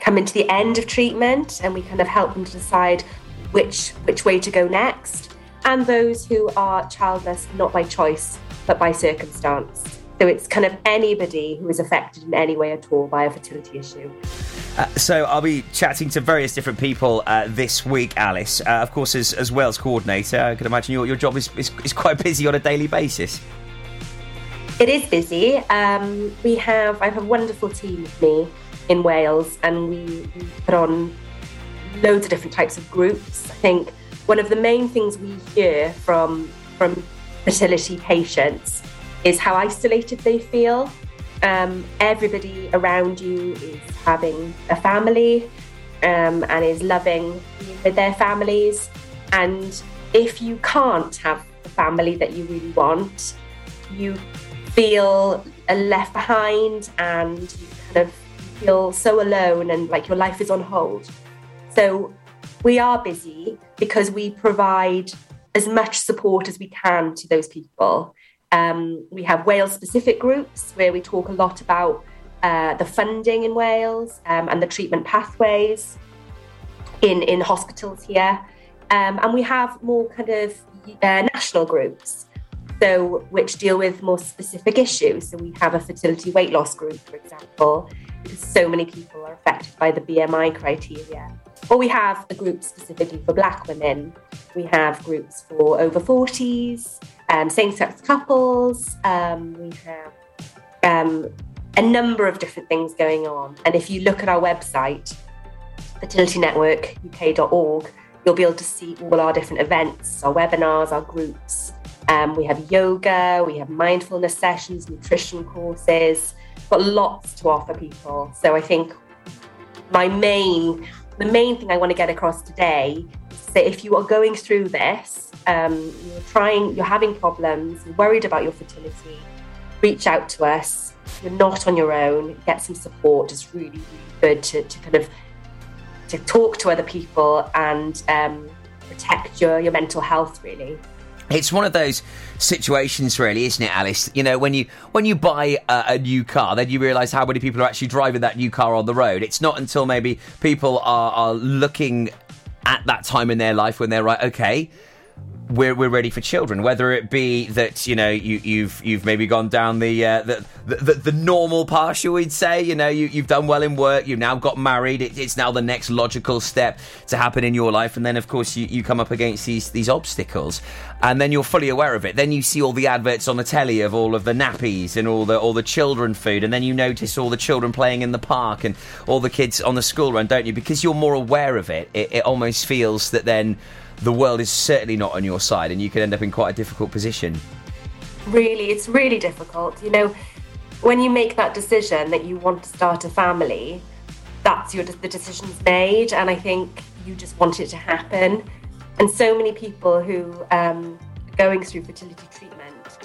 coming 0.01 0.24
to 0.24 0.33
the 0.33 0.48
end 0.48 0.79
of 0.79 0.87
treatment, 0.87 1.61
and 1.62 1.74
we 1.74 1.83
kind 1.83 2.01
of 2.01 2.07
help 2.07 2.33
them 2.35 2.44
to 2.44 2.53
decide 2.53 3.03
which 3.51 3.90
which 4.05 4.24
way 4.24 4.38
to 4.38 4.51
go 4.51 4.66
next, 4.68 5.35
and 5.64 5.87
those 5.87 6.27
who 6.27 6.48
are 6.57 6.88
childless 6.88 7.46
not 7.55 7.72
by 7.72 7.83
choice 7.83 8.38
but 8.66 8.79
by 8.79 8.92
circumstance. 8.92 9.97
So 10.20 10.26
it's 10.26 10.48
kind 10.48 10.66
of 10.66 10.76
anybody 10.85 11.57
who 11.57 11.68
is 11.68 11.78
affected 11.78 12.24
in 12.24 12.35
any 12.35 12.57
way 12.57 12.72
at 12.72 12.90
all 12.90 13.07
by 13.07 13.24
a 13.24 13.31
fertility 13.31 13.78
issue. 13.78 14.11
Uh, 14.76 14.87
so 14.96 15.24
I'll 15.24 15.40
be 15.40 15.64
chatting 15.72 16.09
to 16.11 16.20
various 16.20 16.54
different 16.54 16.78
people 16.78 17.22
uh, 17.26 17.46
this 17.48 17.87
week, 17.87 18.14
Alice. 18.16 18.61
Uh, 18.61 18.70
of 18.83 18.90
course, 18.90 19.14
as, 19.14 19.33
as 19.33 19.52
Wales 19.52 19.78
coordinator, 19.78 20.40
I 20.40 20.57
can 20.57 20.66
imagine 20.66 20.92
your, 20.92 21.07
your 21.07 21.14
job 21.14 21.37
is, 21.37 21.50
is, 21.57 21.70
is 21.85 21.92
quite 21.92 22.22
busy 22.22 22.48
on 22.48 22.57
a 22.57 22.59
daily 22.59 22.88
basis. 22.88 23.40
It 24.81 24.88
is 24.88 25.09
busy. 25.09 25.59
Um, 25.70 26.35
we 26.42 26.57
have 26.57 27.00
I 27.02 27.07
have 27.07 27.18
a 27.18 27.24
wonderful 27.24 27.68
team 27.68 28.02
with 28.02 28.22
me 28.22 28.48
in 28.88 29.02
Wales, 29.02 29.59
and 29.62 29.88
we, 29.88 30.28
we 30.37 30.48
put 30.64 30.74
on 30.74 31.16
loads 32.02 32.26
of 32.26 32.31
different 32.31 32.52
types 32.52 32.76
of 32.76 32.88
groups. 32.90 33.50
I 33.50 33.54
think 33.54 33.90
one 34.26 34.38
of 34.38 34.48
the 34.48 34.57
main 34.57 34.88
things 34.88 35.18
we 35.18 35.33
hear 35.54 35.92
from 35.92 36.48
from 36.76 37.02
fertility 37.44 37.98
patients 37.98 38.83
is 39.24 39.38
how 39.38 39.54
isolated 39.54 40.18
they 40.20 40.38
feel. 40.38 40.90
Um, 41.42 41.85
everybody 42.00 42.68
around 42.72 43.20
you 43.20 43.52
is 43.54 43.81
having 44.04 44.52
a 44.70 44.76
family 44.76 45.44
um, 46.02 46.44
and 46.48 46.64
is 46.64 46.83
loving 46.83 47.40
with 47.85 47.94
their 47.94 48.14
families. 48.14 48.90
And 49.33 49.81
if 50.12 50.40
you 50.40 50.57
can't 50.62 51.14
have 51.16 51.44
the 51.62 51.68
family 51.68 52.16
that 52.16 52.33
you 52.33 52.44
really 52.44 52.72
want, 52.72 53.35
you 53.92 54.16
feel 54.72 55.44
left 55.68 56.12
behind 56.12 56.90
and 56.98 57.40
you 57.40 57.66
kind 57.92 58.09
of 58.09 58.12
feel 58.61 58.92
so 58.92 59.22
alone 59.22 59.70
and 59.70 59.88
like 59.88 60.09
your 60.09 60.16
life 60.16 60.40
is 60.40 60.50
on 60.50 60.62
hold. 60.62 61.09
So 61.70 62.12
we 62.64 62.78
are 62.78 63.02
busy 63.02 63.59
because 63.76 64.11
we 64.11 64.31
provide 64.31 65.12
as 65.54 65.68
much 65.68 65.98
support 65.98 66.48
as 66.48 66.59
we 66.59 66.68
can 66.68 67.14
to 67.14 67.28
those 67.28 67.48
people. 67.48 68.14
Um, 68.52 69.06
we 69.11 69.22
have 69.24 69.44
Wales 69.46 69.72
specific 69.72 70.18
groups 70.18 70.72
where 70.72 70.92
we 70.92 71.00
talk 71.00 71.28
a 71.28 71.32
lot 71.32 71.61
about 71.61 72.04
uh, 72.42 72.74
the 72.74 72.84
funding 72.84 73.44
in 73.44 73.54
Wales 73.54 74.20
um, 74.26 74.48
and 74.48 74.62
the 74.62 74.66
treatment 74.66 75.04
pathways 75.04 75.98
in, 77.02 77.22
in 77.22 77.40
hospitals 77.40 78.04
here. 78.04 78.40
Um, 78.90 79.20
and 79.22 79.34
we 79.34 79.42
have 79.42 79.82
more 79.82 80.08
kind 80.08 80.30
of 80.30 80.58
uh, 81.02 81.28
national 81.34 81.66
groups, 81.66 82.26
so 82.80 83.26
which 83.30 83.58
deal 83.58 83.76
with 83.76 84.02
more 84.02 84.18
specific 84.18 84.78
issues. 84.78 85.28
So 85.28 85.37
we 85.37 85.52
have 85.61 85.74
a 85.74 85.80
fertility 85.80 86.30
weight 86.30 86.50
loss 86.50 86.74
group, 86.74 86.98
for 87.00 87.16
example, 87.16 87.90
because 88.22 88.38
so 88.38 88.66
many 88.66 88.87
people 88.87 89.26
are 89.26 89.34
affected 89.34 89.76
by 89.78 89.90
the 89.90 90.00
BMI 90.00 90.54
criteria. 90.54 91.38
Or 91.68 91.76
we 91.76 91.88
have 91.88 92.24
a 92.30 92.34
group 92.34 92.64
specifically 92.64 93.20
for 93.26 93.34
Black 93.34 93.66
women. 93.68 94.14
We 94.54 94.62
have 94.62 95.04
groups 95.04 95.42
for 95.42 95.78
over 95.78 96.00
40s, 96.00 96.98
um, 97.29 97.51
same 97.51 97.73
sex 97.73 98.01
couples. 98.01 98.97
Um, 99.05 99.55
we 99.55 99.71
have 99.85 100.12
um, 100.83 101.29
a 101.77 101.83
number 101.83 102.27
of 102.27 102.38
different 102.38 102.69
things 102.69 102.95
going 102.95 103.27
on. 103.27 103.57
And 103.64 103.75
if 103.75 103.91
you 103.91 104.01
look 104.03 104.23
at 104.23 104.29
our 104.29 104.41
website, 104.41 105.14
fertilitynetworkuk.org, 106.01 107.91
you'll 108.25 108.35
be 108.35 108.43
able 108.43 108.55
to 108.55 108.64
see 108.64 108.97
all 109.03 109.21
our 109.21 109.33
different 109.33 109.62
events, 109.62 110.23
our 110.23 110.35
webinars, 110.35 110.93
our 110.93 111.03
groups. 111.03 111.73
Um, 112.09 112.35
we 112.35 112.45
have 112.45 112.71
yoga, 112.71 113.45
we 113.47 113.59
have 113.59 113.69
mindfulness 113.69 114.37
sessions, 114.37 114.88
nutrition 114.88 115.45
courses, 115.45 116.35
got 116.71 116.83
lots 116.83 117.35
to 117.35 117.49
offer 117.51 117.75
people. 117.75 118.33
So 118.41 118.57
I 118.57 118.61
think 118.61 118.93
my 119.91 120.09
main, 120.09 120.88
the 121.19 121.27
main 121.27 121.59
thing 121.59 121.71
I 121.71 121.77
want 121.77 121.91
to 121.91 121.97
get 121.97 122.09
across 122.09 122.43
today 122.43 123.05
that 123.54 123.66
if 123.66 123.84
you 123.84 123.96
are 123.96 124.02
going 124.02 124.34
through 124.34 124.68
this, 124.68 125.30
um, 125.46 125.74
you're 126.06 126.20
trying, 126.28 126.74
you're 126.74 126.84
having 126.84 127.14
problems, 127.14 127.84
you're 127.87 127.94
worried 127.94 128.24
about 128.24 128.42
your 128.42 128.52
fertility, 128.52 129.18
reach 129.82 130.06
out 130.06 130.28
to 130.30 130.44
us. 130.44 130.94
You're 131.22 131.32
not 131.32 131.66
on 131.66 131.76
your 131.76 131.92
own. 131.92 132.40
Get 132.46 132.61
some 132.61 132.74
support. 132.74 133.32
It's 133.32 133.54
really, 133.54 133.70
really 133.70 133.82
good 134.20 134.42
to, 134.42 134.62
to 134.62 134.78
kind 134.80 134.94
of 134.94 135.08
to 136.08 136.18
talk 136.18 136.58
to 136.58 136.70
other 136.70 136.82
people 136.82 137.50
and 137.54 138.02
um, 138.08 138.48
protect 138.88 139.40
your, 139.40 139.61
your 139.61 139.72
mental 139.72 140.00
health. 140.00 140.42
Really. 140.44 140.78
It's 141.30 141.52
one 141.52 141.64
of 141.64 141.72
those 141.72 142.02
situations, 142.38 143.18
really, 143.18 143.44
isn't 143.44 143.62
it, 143.62 143.74
Alice? 143.76 144.11
You 144.14 144.22
know, 144.22 144.38
when 144.38 144.54
you 144.54 144.66
when 144.92 145.04
you 145.04 145.14
buy 145.14 145.58
a, 145.68 145.84
a 145.88 145.98
new 145.98 146.24
car, 146.24 146.56
then 146.56 146.70
you 146.70 146.78
realise 146.78 147.12
how 147.12 147.26
many 147.26 147.40
people 147.40 147.61
are 147.62 147.66
actually 147.66 147.88
driving 147.88 148.22
that 148.22 148.37
new 148.37 148.50
car 148.50 148.74
on 148.74 148.87
the 148.87 148.94
road. 148.94 149.22
It's 149.22 149.40
not 149.40 149.58
until 149.58 149.84
maybe 149.84 150.18
people 150.40 150.78
are, 150.80 151.12
are 151.12 151.34
looking 151.34 152.11
at 152.68 152.85
that 152.85 153.02
time 153.02 153.31
in 153.31 153.38
their 153.38 153.54
life 153.54 153.81
when 153.81 153.88
they're 153.88 154.04
right, 154.04 154.22
okay, 154.24 154.70
we're, 155.50 155.74
we're 155.74 155.88
ready 155.88 156.11
for 156.11 156.20
children. 156.20 156.62
Whether 156.62 156.92
it 156.92 157.11
be 157.11 157.46
that 157.48 157.87
you 157.87 157.96
know 157.96 158.11
you, 158.11 158.38
you've 158.38 158.85
you've 158.85 159.04
maybe 159.04 159.26
gone 159.26 159.48
down 159.48 159.78
the, 159.78 160.04
uh, 160.04 160.22
the, 160.22 160.46
the 160.66 160.94
the 160.94 161.12
normal 161.12 161.64
path, 161.64 161.98
shall 161.98 162.12
we 162.12 162.28
say? 162.28 162.62
You 162.62 162.74
know 162.74 162.88
you 162.88 163.07
you've 163.07 163.26
done 163.26 163.46
well 163.46 163.62
in 163.62 163.76
work. 163.76 164.07
You've 164.07 164.18
now 164.18 164.37
got 164.37 164.59
married. 164.59 165.00
It, 165.02 165.18
it's 165.18 165.37
now 165.37 165.50
the 165.50 165.62
next 165.62 165.90
logical 165.90 166.40
step 166.40 166.78
to 167.09 167.16
happen 167.16 167.44
in 167.44 167.54
your 167.54 167.72
life. 167.72 167.96
And 167.96 168.04
then 168.04 168.16
of 168.16 168.28
course 168.28 168.57
you, 168.57 168.66
you 168.66 168.83
come 168.83 169.00
up 169.00 169.11
against 169.11 169.46
these 169.46 169.70
these 169.70 169.88
obstacles, 169.88 170.61
and 171.02 171.20
then 171.20 171.33
you're 171.33 171.44
fully 171.44 171.70
aware 171.70 171.94
of 171.94 172.04
it. 172.04 172.16
Then 172.16 172.31
you 172.31 172.42
see 172.42 172.61
all 172.61 172.72
the 172.72 172.87
adverts 172.87 173.26
on 173.28 173.37
the 173.37 173.44
telly 173.44 173.81
of 173.81 173.94
all 173.94 174.14
of 174.14 174.24
the 174.24 174.33
nappies 174.33 174.96
and 174.96 175.09
all 175.09 175.24
the 175.24 175.38
all 175.38 175.54
the 175.54 175.62
children 175.62 176.14
food, 176.14 176.44
and 176.44 176.52
then 176.52 176.62
you 176.62 176.74
notice 176.74 177.16
all 177.16 177.31
the 177.31 177.37
children 177.37 177.72
playing 177.72 178.02
in 178.02 178.12
the 178.12 178.18
park 178.18 178.64
and 178.64 178.76
all 179.07 179.20
the 179.20 179.31
kids 179.31 179.61
on 179.61 179.74
the 179.74 179.83
school 179.83 180.12
run, 180.12 180.26
don't 180.26 180.46
you? 180.46 180.52
Because 180.52 180.85
you're 180.85 180.94
more 180.94 181.14
aware 181.14 181.57
of 181.57 181.70
it. 181.70 181.88
It, 181.94 182.12
it 182.12 182.24
almost 182.24 182.66
feels 182.66 183.11
that 183.12 183.24
then 183.24 183.57
the 184.02 184.12
world 184.12 184.40
is 184.40 184.50
certainly 184.50 184.96
not 184.96 185.12
on 185.12 185.24
your 185.24 185.40
side 185.40 185.70
and 185.70 185.82
you 185.82 185.90
could 185.90 186.02
end 186.02 186.14
up 186.14 186.22
in 186.22 186.30
quite 186.30 186.50
a 186.50 186.52
difficult 186.52 186.90
position. 186.90 187.38
Really, 188.28 188.70
it's 188.70 188.88
really 188.88 189.18
difficult. 189.18 189.82
You 189.82 189.90
know, 189.90 190.14
when 190.80 191.00
you 191.00 191.11
make 191.11 191.37
that 191.37 191.54
decision 191.54 192.11
that 192.11 192.24
you 192.24 192.37
want 192.37 192.62
to 192.62 192.68
start 192.68 193.04
a 193.04 193.08
family, 193.08 193.82
that's 194.44 194.74
your 194.74 194.84
the 194.84 195.08
decision's 195.08 195.61
made, 195.64 196.12
and 196.12 196.30
I 196.30 196.37
think 196.37 196.82
you 197.04 197.14
just 197.14 197.38
want 197.40 197.58
it 197.58 197.68
to 197.68 197.76
happen. 197.76 198.48
And 198.98 199.11
so 199.11 199.37
many 199.37 199.52
people 199.52 200.02
who 200.02 200.32
um, 200.50 200.98
are 201.32 201.37
going 201.37 201.64
through 201.64 201.84
fertility 201.84 202.26
treatment, 202.30 202.98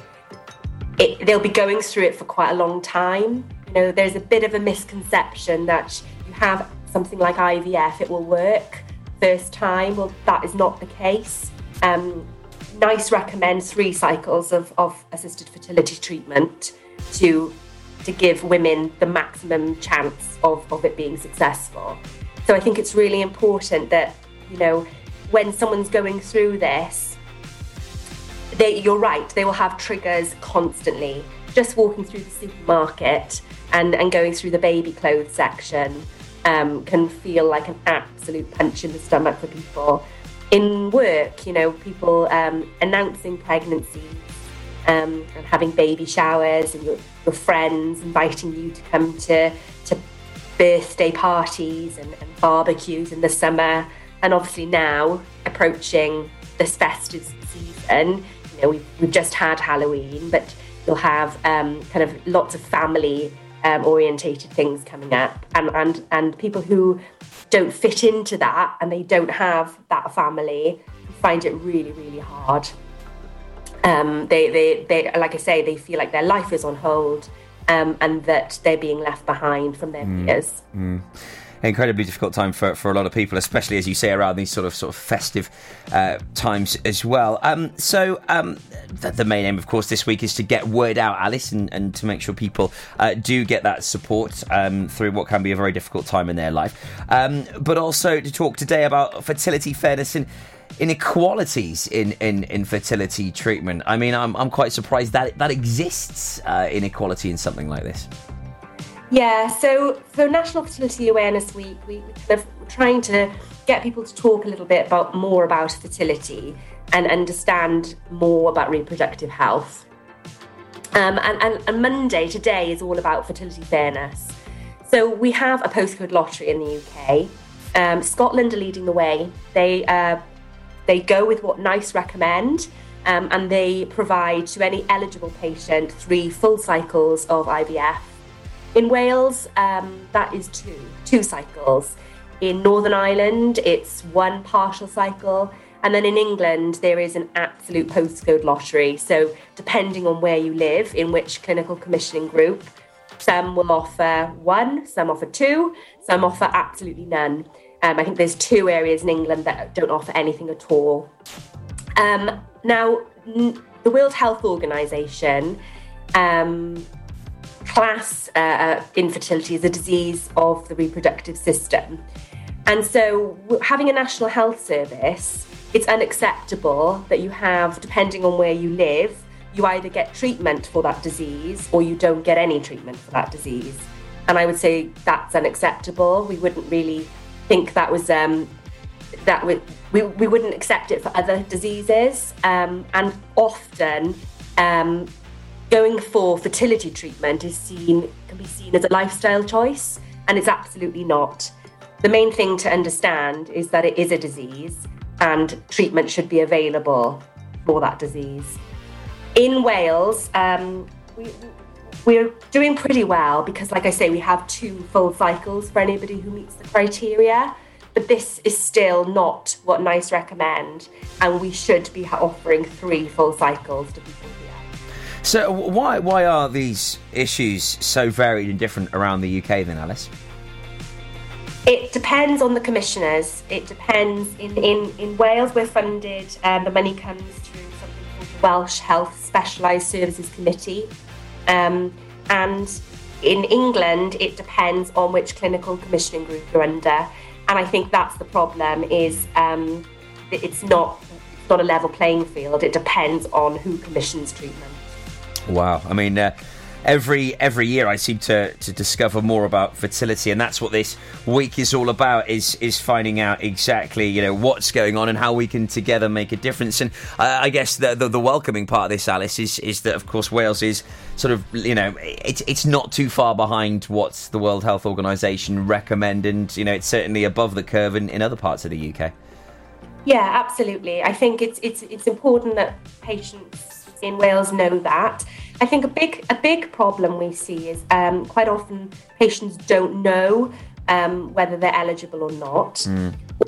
it, 1.00 1.26
they'll 1.26 1.40
be 1.40 1.50
going 1.50 1.82
through 1.82 2.04
it 2.04 2.16
for 2.16 2.26
quite 2.26 2.52
a 2.52 2.56
long 2.56 2.82
time. 2.82 3.44
You 3.68 3.74
know, 3.74 3.92
there's 3.92 4.16
a 4.16 4.20
bit 4.20 4.44
of 4.44 4.54
a 4.54 4.60
misconception 4.60 5.66
that 5.66 6.04
you 6.28 6.34
have 6.34 6.70
something 6.92 7.18
like 7.18 7.38
IVF, 7.38 8.02
it 8.02 8.10
will 8.10 8.24
work 8.24 8.83
first 9.24 9.54
time. 9.54 9.96
Well, 9.96 10.14
that 10.26 10.44
is 10.44 10.54
not 10.54 10.82
the 10.82 10.86
case. 10.86 11.50
Um, 11.82 12.28
NICE 12.78 13.10
recommends 13.10 13.72
three 13.72 13.94
cycles 13.94 14.52
of, 14.52 14.74
of 14.78 15.06
assisted 15.14 15.48
fertility 15.48 15.96
treatment 15.96 16.74
to 17.14 17.54
to 18.04 18.12
give 18.12 18.44
women 18.44 18.92
the 19.00 19.06
maximum 19.06 19.80
chance 19.80 20.38
of, 20.44 20.58
of 20.74 20.84
it 20.84 20.98
being 20.98 21.16
successful. 21.16 21.98
So 22.46 22.54
I 22.54 22.60
think 22.60 22.78
it's 22.78 22.96
really 22.96 23.22
important 23.22 23.90
that, 23.92 24.14
you 24.52 24.58
know, 24.58 24.86
when 25.32 25.54
someone's 25.54 25.88
going 25.88 26.20
through 26.20 26.58
this, 26.58 27.18
they, 28.58 28.82
you're 28.82 28.98
right, 28.98 29.30
they 29.30 29.46
will 29.46 29.54
have 29.54 29.78
triggers 29.78 30.36
constantly. 30.42 31.24
Just 31.54 31.78
walking 31.78 32.04
through 32.04 32.24
the 32.24 32.30
supermarket 32.30 33.42
and, 33.72 33.96
and 33.96 34.12
going 34.12 34.34
through 34.34 34.52
the 34.52 34.60
baby 34.60 34.92
clothes 34.92 35.32
section 35.32 36.04
um, 36.46 36.84
can 36.86 37.10
feel 37.10 37.46
like 37.46 37.68
an 37.68 37.80
absolute 37.86 38.50
punch 38.52 38.84
in 38.84 38.92
the 38.92 39.00
stomach 39.00 39.38
for 39.40 39.48
people. 39.48 40.06
In 40.52 40.92
work, 40.92 41.48
you 41.48 41.54
know, 41.54 41.72
people 41.72 42.28
um, 42.28 42.70
announcing 42.82 43.38
pregnancies 43.38 44.04
um, 44.88 45.26
and 45.36 45.46
having 45.46 45.72
baby 45.72 46.06
showers 46.06 46.76
and 46.76 46.84
your, 46.84 46.98
your 47.26 47.34
friends 47.34 48.02
inviting 48.02 48.54
you 48.54 48.72
to 48.72 48.82
come 48.84 49.18
to, 49.20 49.52
to 49.86 49.98
birthday 50.58 51.12
parties 51.12 51.98
and, 51.98 52.14
and 52.14 52.36
barbecues 52.40 53.12
in 53.12 53.22
the 53.22 53.30
summer. 53.30 53.88
And 54.22 54.34
obviously 54.34 54.66
now 54.66 55.22
approaching 55.46 56.30
this 56.58 56.76
festive 56.78 57.34
season, 57.48 58.24
you 58.56 58.62
know, 58.62 58.70
we've, 58.70 58.86
we've 59.00 59.12
just 59.12 59.34
had 59.34 59.60
Halloween, 59.60 60.30
but 60.30 60.54
you'll 60.86 60.96
have 60.96 61.38
um, 61.46 61.82
kind 61.86 62.04
of 62.04 62.28
lots 62.28 62.56
of 62.56 62.62
family 62.62 63.34
um, 63.64 63.86
orientated 63.86 64.52
things 64.52 64.84
coming 64.84 65.14
up 65.14 65.46
and, 65.56 65.70
and, 65.76 66.06
and 66.12 66.38
people 66.38 66.62
who 66.62 67.00
don't 67.50 67.72
fit 67.72 68.04
into 68.04 68.38
that 68.38 68.76
and 68.82 68.92
they 68.92 69.04
don't 69.04 69.32
have 69.32 69.78
that 69.90 70.14
family 70.14 70.82
find 71.22 71.46
it 71.46 71.54
really, 71.56 71.92
really 71.92 72.20
hard 72.20 72.68
um, 73.84 74.28
they, 74.28 74.50
they, 74.50 74.86
they, 74.88 75.12
like 75.20 75.34
I 75.34 75.38
say, 75.38 75.62
they 75.62 75.76
feel 75.76 75.98
like 75.98 76.12
their 76.12 76.24
life 76.24 76.54
is 76.54 76.64
on 76.64 76.76
hold 76.76 77.30
um, 77.68 77.98
and 78.02 78.24
that 78.26 78.60
they're 78.64 78.78
being 78.78 79.00
left 79.00 79.26
behind 79.26 79.78
from 79.78 79.92
their 79.92 80.06
peers. 80.06 80.62
Mm. 80.76 81.02
Incredibly 81.64 82.04
difficult 82.04 82.34
time 82.34 82.52
for, 82.52 82.76
for 82.76 82.92
a 82.92 82.94
lot 82.94 83.06
of 83.06 83.14
people, 83.14 83.38
especially 83.38 83.78
as 83.78 83.88
you 83.88 83.96
say 83.96 84.12
around 84.12 84.36
these 84.36 84.52
sort 84.52 84.66
of 84.66 84.76
sort 84.76 84.90
of 84.90 84.98
festive 84.98 85.50
uh, 85.94 86.20
times 86.36 86.78
as 86.84 87.06
well. 87.06 87.40
Um, 87.42 87.72
so 87.78 88.22
um, 88.28 88.60
the, 88.90 89.12
the 89.12 89.24
main 89.24 89.46
aim, 89.46 89.58
of 89.58 89.66
course, 89.66 89.88
this 89.88 90.06
week 90.06 90.24
is 90.24 90.34
to 90.36 90.44
get 90.44 90.68
word 90.68 90.98
out, 90.98 91.18
Alice, 91.22 91.54
and, 91.54 91.74
and 91.74 91.96
to 91.96 92.06
make 92.06 92.22
sure 92.22 92.36
people 92.36 92.74
uh, 93.00 93.14
do 93.14 93.46
get 93.46 93.64
that 93.64 93.86
support 93.86 94.44
um, 94.52 94.90
through 94.90 95.12
what 95.12 95.30
can 95.30 95.42
be 95.42 95.54
a 95.54 95.56
very 95.56 95.72
difficult 95.72 96.06
time 96.06 96.30
in 96.30 96.36
their 96.36 96.52
life. 96.52 96.86
Um, 97.08 97.46
but 97.62 97.78
also 97.78 98.20
to 98.20 98.32
talk 98.32 98.58
today 98.58 98.84
about 98.84 99.24
fertility 99.24 99.72
fairness 99.72 100.16
and 100.16 100.28
inequalities 100.80 101.88
in, 101.88 102.12
in, 102.20 102.44
in 102.46 102.66
fertility 102.66 103.32
treatment. 103.32 103.84
I 103.86 103.96
mean, 103.96 104.14
I'm, 104.16 104.36
I'm 104.36 104.50
quite 104.50 104.74
surprised 104.74 105.14
that 105.14 105.38
that 105.38 105.50
exists 105.50 106.42
uh, 106.46 106.68
inequality 106.70 107.30
in 107.30 107.38
something 107.38 107.70
like 107.70 107.84
this. 107.84 108.10
Yeah, 109.12 109.48
so 109.48 110.02
for 110.12 110.28
National 110.28 110.64
Fertility 110.64 111.10
Awareness 111.10 111.54
Week, 111.54 111.78
we, 111.88 112.02
we're 112.30 112.44
trying 112.68 113.02
to 113.02 113.32
get 113.68 113.84
people 113.84 114.04
to 114.04 114.16
talk 114.16 114.46
a 114.46 114.48
little 114.48 114.66
bit 114.66 114.88
about 114.88 115.14
more 115.16 115.44
about 115.44 115.72
fertility 115.74 116.56
and 116.94 117.08
understand 117.08 117.96
more 118.10 118.50
about 118.50 118.70
reproductive 118.70 119.30
health. 119.30 119.86
Um, 120.94 121.20
and, 121.24 121.42
and, 121.42 121.64
and 121.68 121.82
Monday 121.82 122.28
today 122.28 122.72
is 122.72 122.82
all 122.82 123.00
about 123.00 123.26
fertility 123.26 123.62
fairness. 123.62 124.32
So 124.88 125.10
we 125.10 125.32
have 125.32 125.64
a 125.66 125.70
postcode 125.70 126.12
lottery 126.12 126.50
in 126.50 126.60
the 126.60 126.78
UK. 126.78 127.28
Um, 127.76 128.04
Scotland 128.04 128.54
are 128.54 128.58
leading 128.58 128.86
the 128.86 128.92
way. 128.92 129.32
They 129.54 129.86
uh, 129.86 130.20
they 130.86 131.00
go 131.00 131.26
with 131.26 131.42
what 131.42 131.60
NICE 131.60 131.96
recommend, 131.96 132.68
um, 133.06 133.28
and 133.32 133.50
they 133.50 133.86
provide 133.86 134.46
to 134.48 134.64
any 134.64 134.86
eligible 134.90 135.32
patient 135.42 135.92
three 135.92 136.30
full 136.30 136.60
cycles 136.60 137.26
of 137.26 137.48
IVF. 137.48 137.98
In 138.76 138.90
Wales, 138.90 139.48
um, 139.56 140.08
that 140.14 140.34
is 140.34 140.48
two, 140.48 140.80
two 141.06 141.22
cycles. 141.22 141.96
In 142.42 142.64
Northern 142.64 142.94
Ireland, 142.94 143.60
it's 143.60 144.02
one 144.06 144.44
partial 144.44 144.88
cycle. 144.88 145.54
And 145.84 145.94
then 145.94 146.06
in 146.06 146.18
England, 146.18 146.76
there 146.76 147.00
is 147.00 147.16
an 147.16 147.30
absolute 147.36 147.88
postcode 147.88 148.44
lottery. 148.44 148.98
So, 148.98 149.36
depending 149.56 150.08
on 150.08 150.22
where 150.22 150.38
you 150.38 150.54
live, 150.54 150.96
in 150.96 151.12
which 151.12 151.44
clinical 151.44 151.76
commissioning 151.76 152.30
group, 152.30 152.64
some 153.20 153.56
will 153.56 153.72
offer 153.72 154.32
one, 154.42 154.88
some 154.88 155.10
offer 155.10 155.26
two, 155.26 155.76
some 156.02 156.24
offer 156.24 156.50
absolutely 156.54 157.06
none. 157.06 157.48
Um, 157.84 158.00
I 158.00 158.04
think 158.04 158.18
there's 158.18 158.36
two 158.36 158.70
areas 158.70 159.04
in 159.04 159.10
England 159.10 159.46
that 159.46 159.76
don't 159.76 159.92
offer 159.92 160.12
anything 160.14 160.50
at 160.50 160.72
all. 160.72 161.10
Um, 161.98 162.42
now, 162.64 163.02
n- 163.28 163.62
the 163.84 163.92
World 163.92 164.14
Health 164.14 164.46
Organization 164.46 165.60
um, 166.16 166.86
class 167.74 168.30
uh, 168.36 168.84
infertility 168.96 169.56
is 169.56 169.64
a 169.64 169.70
disease 169.70 170.30
of 170.38 170.68
the 170.70 170.76
reproductive 170.76 171.36
system. 171.36 172.04
And 172.68 172.86
so, 172.86 173.38
having 173.62 173.90
a 173.90 173.94
national 173.94 174.30
health 174.30 174.64
service, 174.64 175.48
it's 175.74 175.88
unacceptable 175.88 177.04
that 177.10 177.20
you 177.20 177.32
have, 177.32 177.82
depending 177.82 178.24
on 178.24 178.38
where 178.38 178.54
you 178.54 178.70
live, 178.70 179.18
you 179.56 179.66
either 179.66 179.90
get 179.90 180.14
treatment 180.14 180.68
for 180.68 180.84
that 180.84 181.02
disease 181.02 181.68
or 181.72 181.82
you 181.82 181.96
don't 181.96 182.24
get 182.24 182.38
any 182.38 182.60
treatment 182.60 182.96
for 182.98 183.12
that 183.12 183.32
disease. 183.32 183.78
And 184.28 184.38
I 184.38 184.46
would 184.46 184.58
say 184.58 184.90
that's 185.04 185.36
unacceptable. 185.36 186.26
We 186.26 186.38
wouldn't 186.38 186.70
really 186.72 187.08
think 187.48 187.74
that 187.74 187.92
was 187.92 188.10
um, 188.10 188.48
that 189.26 189.46
we, 189.46 189.60
we, 189.92 190.04
we 190.04 190.28
wouldn't 190.28 190.54
accept 190.54 190.92
it 190.92 191.02
for 191.02 191.12
other 191.16 191.44
diseases. 191.50 192.34
Um, 192.44 192.86
and 192.94 193.14
often, 193.36 194.16
um, 194.58 195.08
going 195.74 195.98
for 196.00 196.38
fertility 196.38 196.92
treatment 196.92 197.44
is 197.44 197.58
seen 197.58 198.08
can 198.28 198.38
be 198.38 198.46
seen 198.46 198.76
as 198.76 198.84
a 198.86 198.94
lifestyle 198.94 199.44
choice, 199.44 200.00
and 200.28 200.38
it's 200.38 200.48
absolutely 200.48 201.04
not. 201.04 201.52
The 202.04 202.10
main 202.10 202.32
thing 202.32 202.58
to 202.58 202.70
understand 202.70 203.50
is 203.50 203.70
that 203.70 203.84
it 203.84 203.98
is 203.98 204.12
a 204.12 204.18
disease, 204.20 204.88
and 205.20 205.60
treatment 205.70 206.12
should 206.12 206.30
be 206.30 206.42
available 206.42 207.24
for 207.66 207.82
that 207.82 207.98
disease. 207.98 208.60
In 209.34 209.64
Wales, 209.64 210.30
um, 210.36 210.88
we, 211.18 211.32
we're 212.06 212.32
doing 212.52 212.76
pretty 212.76 213.04
well 213.04 213.42
because, 213.42 213.72
like 213.72 213.88
I 213.88 213.90
say, 213.90 214.12
we 214.12 214.20
have 214.20 214.46
two 214.46 214.78
full 214.92 215.12
cycles 215.16 215.72
for 215.72 215.80
anybody 215.80 216.20
who 216.20 216.30
meets 216.30 216.54
the 216.54 216.68
criteria. 216.68 217.56
But 217.96 218.08
this 218.08 218.40
is 218.44 218.56
still 218.56 219.06
not 219.06 219.58
what 219.66 219.82
NICE 219.82 220.12
recommend, 220.12 220.90
and 221.20 221.42
we 221.42 221.50
should 221.50 221.92
be 221.94 222.06
offering 222.06 222.64
three 222.64 223.08
full 223.08 223.34
cycles 223.34 223.92
to 223.94 224.02
people. 224.02 224.43
So, 225.24 225.50
why 225.52 226.00
why 226.00 226.26
are 226.26 226.50
these 226.50 227.00
issues 227.14 227.64
so 227.64 228.10
varied 228.10 228.50
and 228.50 228.60
different 228.60 228.94
around 228.94 229.22
the 229.22 229.42
UK 229.42 229.66
then, 229.66 229.78
Alice? 229.78 230.10
It 231.66 231.94
depends 231.94 232.42
on 232.42 232.54
the 232.54 232.60
commissioners. 232.60 233.42
It 233.50 233.66
depends. 233.66 234.36
In, 234.38 234.58
in, 234.58 234.94
in 235.00 235.16
Wales, 235.16 235.56
we're 235.56 235.66
funded, 235.66 236.38
and 236.44 236.68
the 236.68 236.72
money 236.72 236.94
comes 236.94 237.22
through 237.22 237.62
something 237.80 238.06
called 238.18 238.28
the 238.28 238.44
Welsh 238.44 238.80
Health 238.80 239.24
Specialised 239.24 239.90
Services 239.90 240.30
Committee. 240.36 240.90
Um, 241.48 241.94
and 242.30 242.70
in 243.22 243.46
England, 243.46 244.18
it 244.20 244.36
depends 244.36 244.92
on 244.92 245.14
which 245.14 245.38
clinical 245.38 245.78
commissioning 245.78 246.26
group 246.26 246.44
you're 246.52 246.64
under. 246.64 247.08
And 247.48 247.58
I 247.58 247.64
think 247.64 247.92
that's 247.92 248.18
the 248.18 248.26
problem. 248.26 248.84
Is 248.84 249.26
um, 249.38 249.86
it's 250.32 250.64
not 250.64 251.02
it's 251.40 251.50
not 251.50 251.62
a 251.62 251.64
level 251.64 251.88
playing 251.88 252.26
field. 252.26 252.62
It 252.62 252.74
depends 252.74 253.26
on 253.28 253.56
who 253.56 253.78
commissions 253.78 254.34
treatment. 254.34 254.73
Wow, 255.48 255.82
I 255.88 255.94
mean, 255.94 256.18
uh, 256.18 256.36
every 256.86 257.40
every 257.40 257.68
year 257.68 257.88
I 257.88 257.96
seem 257.96 258.20
to, 258.20 258.54
to 258.54 258.74
discover 258.74 259.22
more 259.22 259.46
about 259.46 259.76
fertility, 259.76 260.32
and 260.32 260.40
that's 260.40 260.62
what 260.62 260.72
this 260.72 260.98
week 261.26 261.60
is 261.60 261.74
all 261.74 261.90
about. 261.90 262.30
Is 262.30 262.56
is 262.56 262.80
finding 262.80 263.20
out 263.20 263.44
exactly 263.44 264.08
you 264.08 264.22
know 264.22 264.34
what's 264.34 264.72
going 264.72 264.98
on 264.98 265.10
and 265.10 265.18
how 265.18 265.34
we 265.34 265.48
can 265.48 265.68
together 265.68 266.10
make 266.10 266.32
a 266.32 266.36
difference. 266.36 266.82
And 266.82 266.92
I 267.20 267.50
guess 267.50 267.78
the, 267.78 267.96
the 267.96 268.08
the 268.08 268.20
welcoming 268.20 268.68
part 268.68 268.86
of 268.86 268.90
this, 268.90 269.08
Alice, 269.08 269.40
is 269.40 269.60
is 269.60 269.82
that 269.82 269.96
of 269.96 270.06
course 270.06 270.32
Wales 270.32 270.62
is 270.62 270.84
sort 271.16 271.32
of 271.32 271.44
you 271.54 271.76
know 271.76 271.94
it's 272.00 272.42
it's 272.48 272.66
not 272.66 272.92
too 272.92 273.10
far 273.10 273.36
behind 273.36 273.86
what 273.86 274.30
the 274.32 274.40
World 274.40 274.64
Health 274.64 274.86
Organization 274.86 275.68
recommend, 275.68 276.26
and 276.26 276.56
you 276.56 276.66
know 276.66 276.74
it's 276.74 276.88
certainly 276.88 277.24
above 277.24 277.56
the 277.56 277.64
curve 277.64 277.96
in, 277.96 278.10
in 278.10 278.22
other 278.22 278.38
parts 278.38 278.66
of 278.66 278.72
the 278.72 278.94
UK. 278.94 279.12
Yeah, 280.06 280.44
absolutely. 280.46 281.02
I 281.02 281.14
think 281.14 281.42
it's 281.42 281.60
it's 281.64 281.84
it's 281.84 282.08
important 282.08 282.56
that 282.56 282.78
patients 283.02 283.73
in 284.04 284.18
Wales 284.18 284.52
know 284.52 284.80
that. 284.80 285.26
I 285.62 285.66
think 285.66 285.86
a 285.86 285.88
big 285.88 286.26
a 286.30 286.36
big 286.36 286.72
problem 286.72 287.18
we 287.18 287.32
see 287.34 287.70
is 287.70 287.84
um, 287.92 288.26
quite 288.26 288.48
often 288.48 288.92
patients 289.20 289.58
don't 289.58 290.02
know 290.02 290.54
um, 290.88 291.34
whether 291.34 291.56
they're 291.58 291.76
eligible 291.76 292.24
or 292.24 292.32
not, 292.34 292.86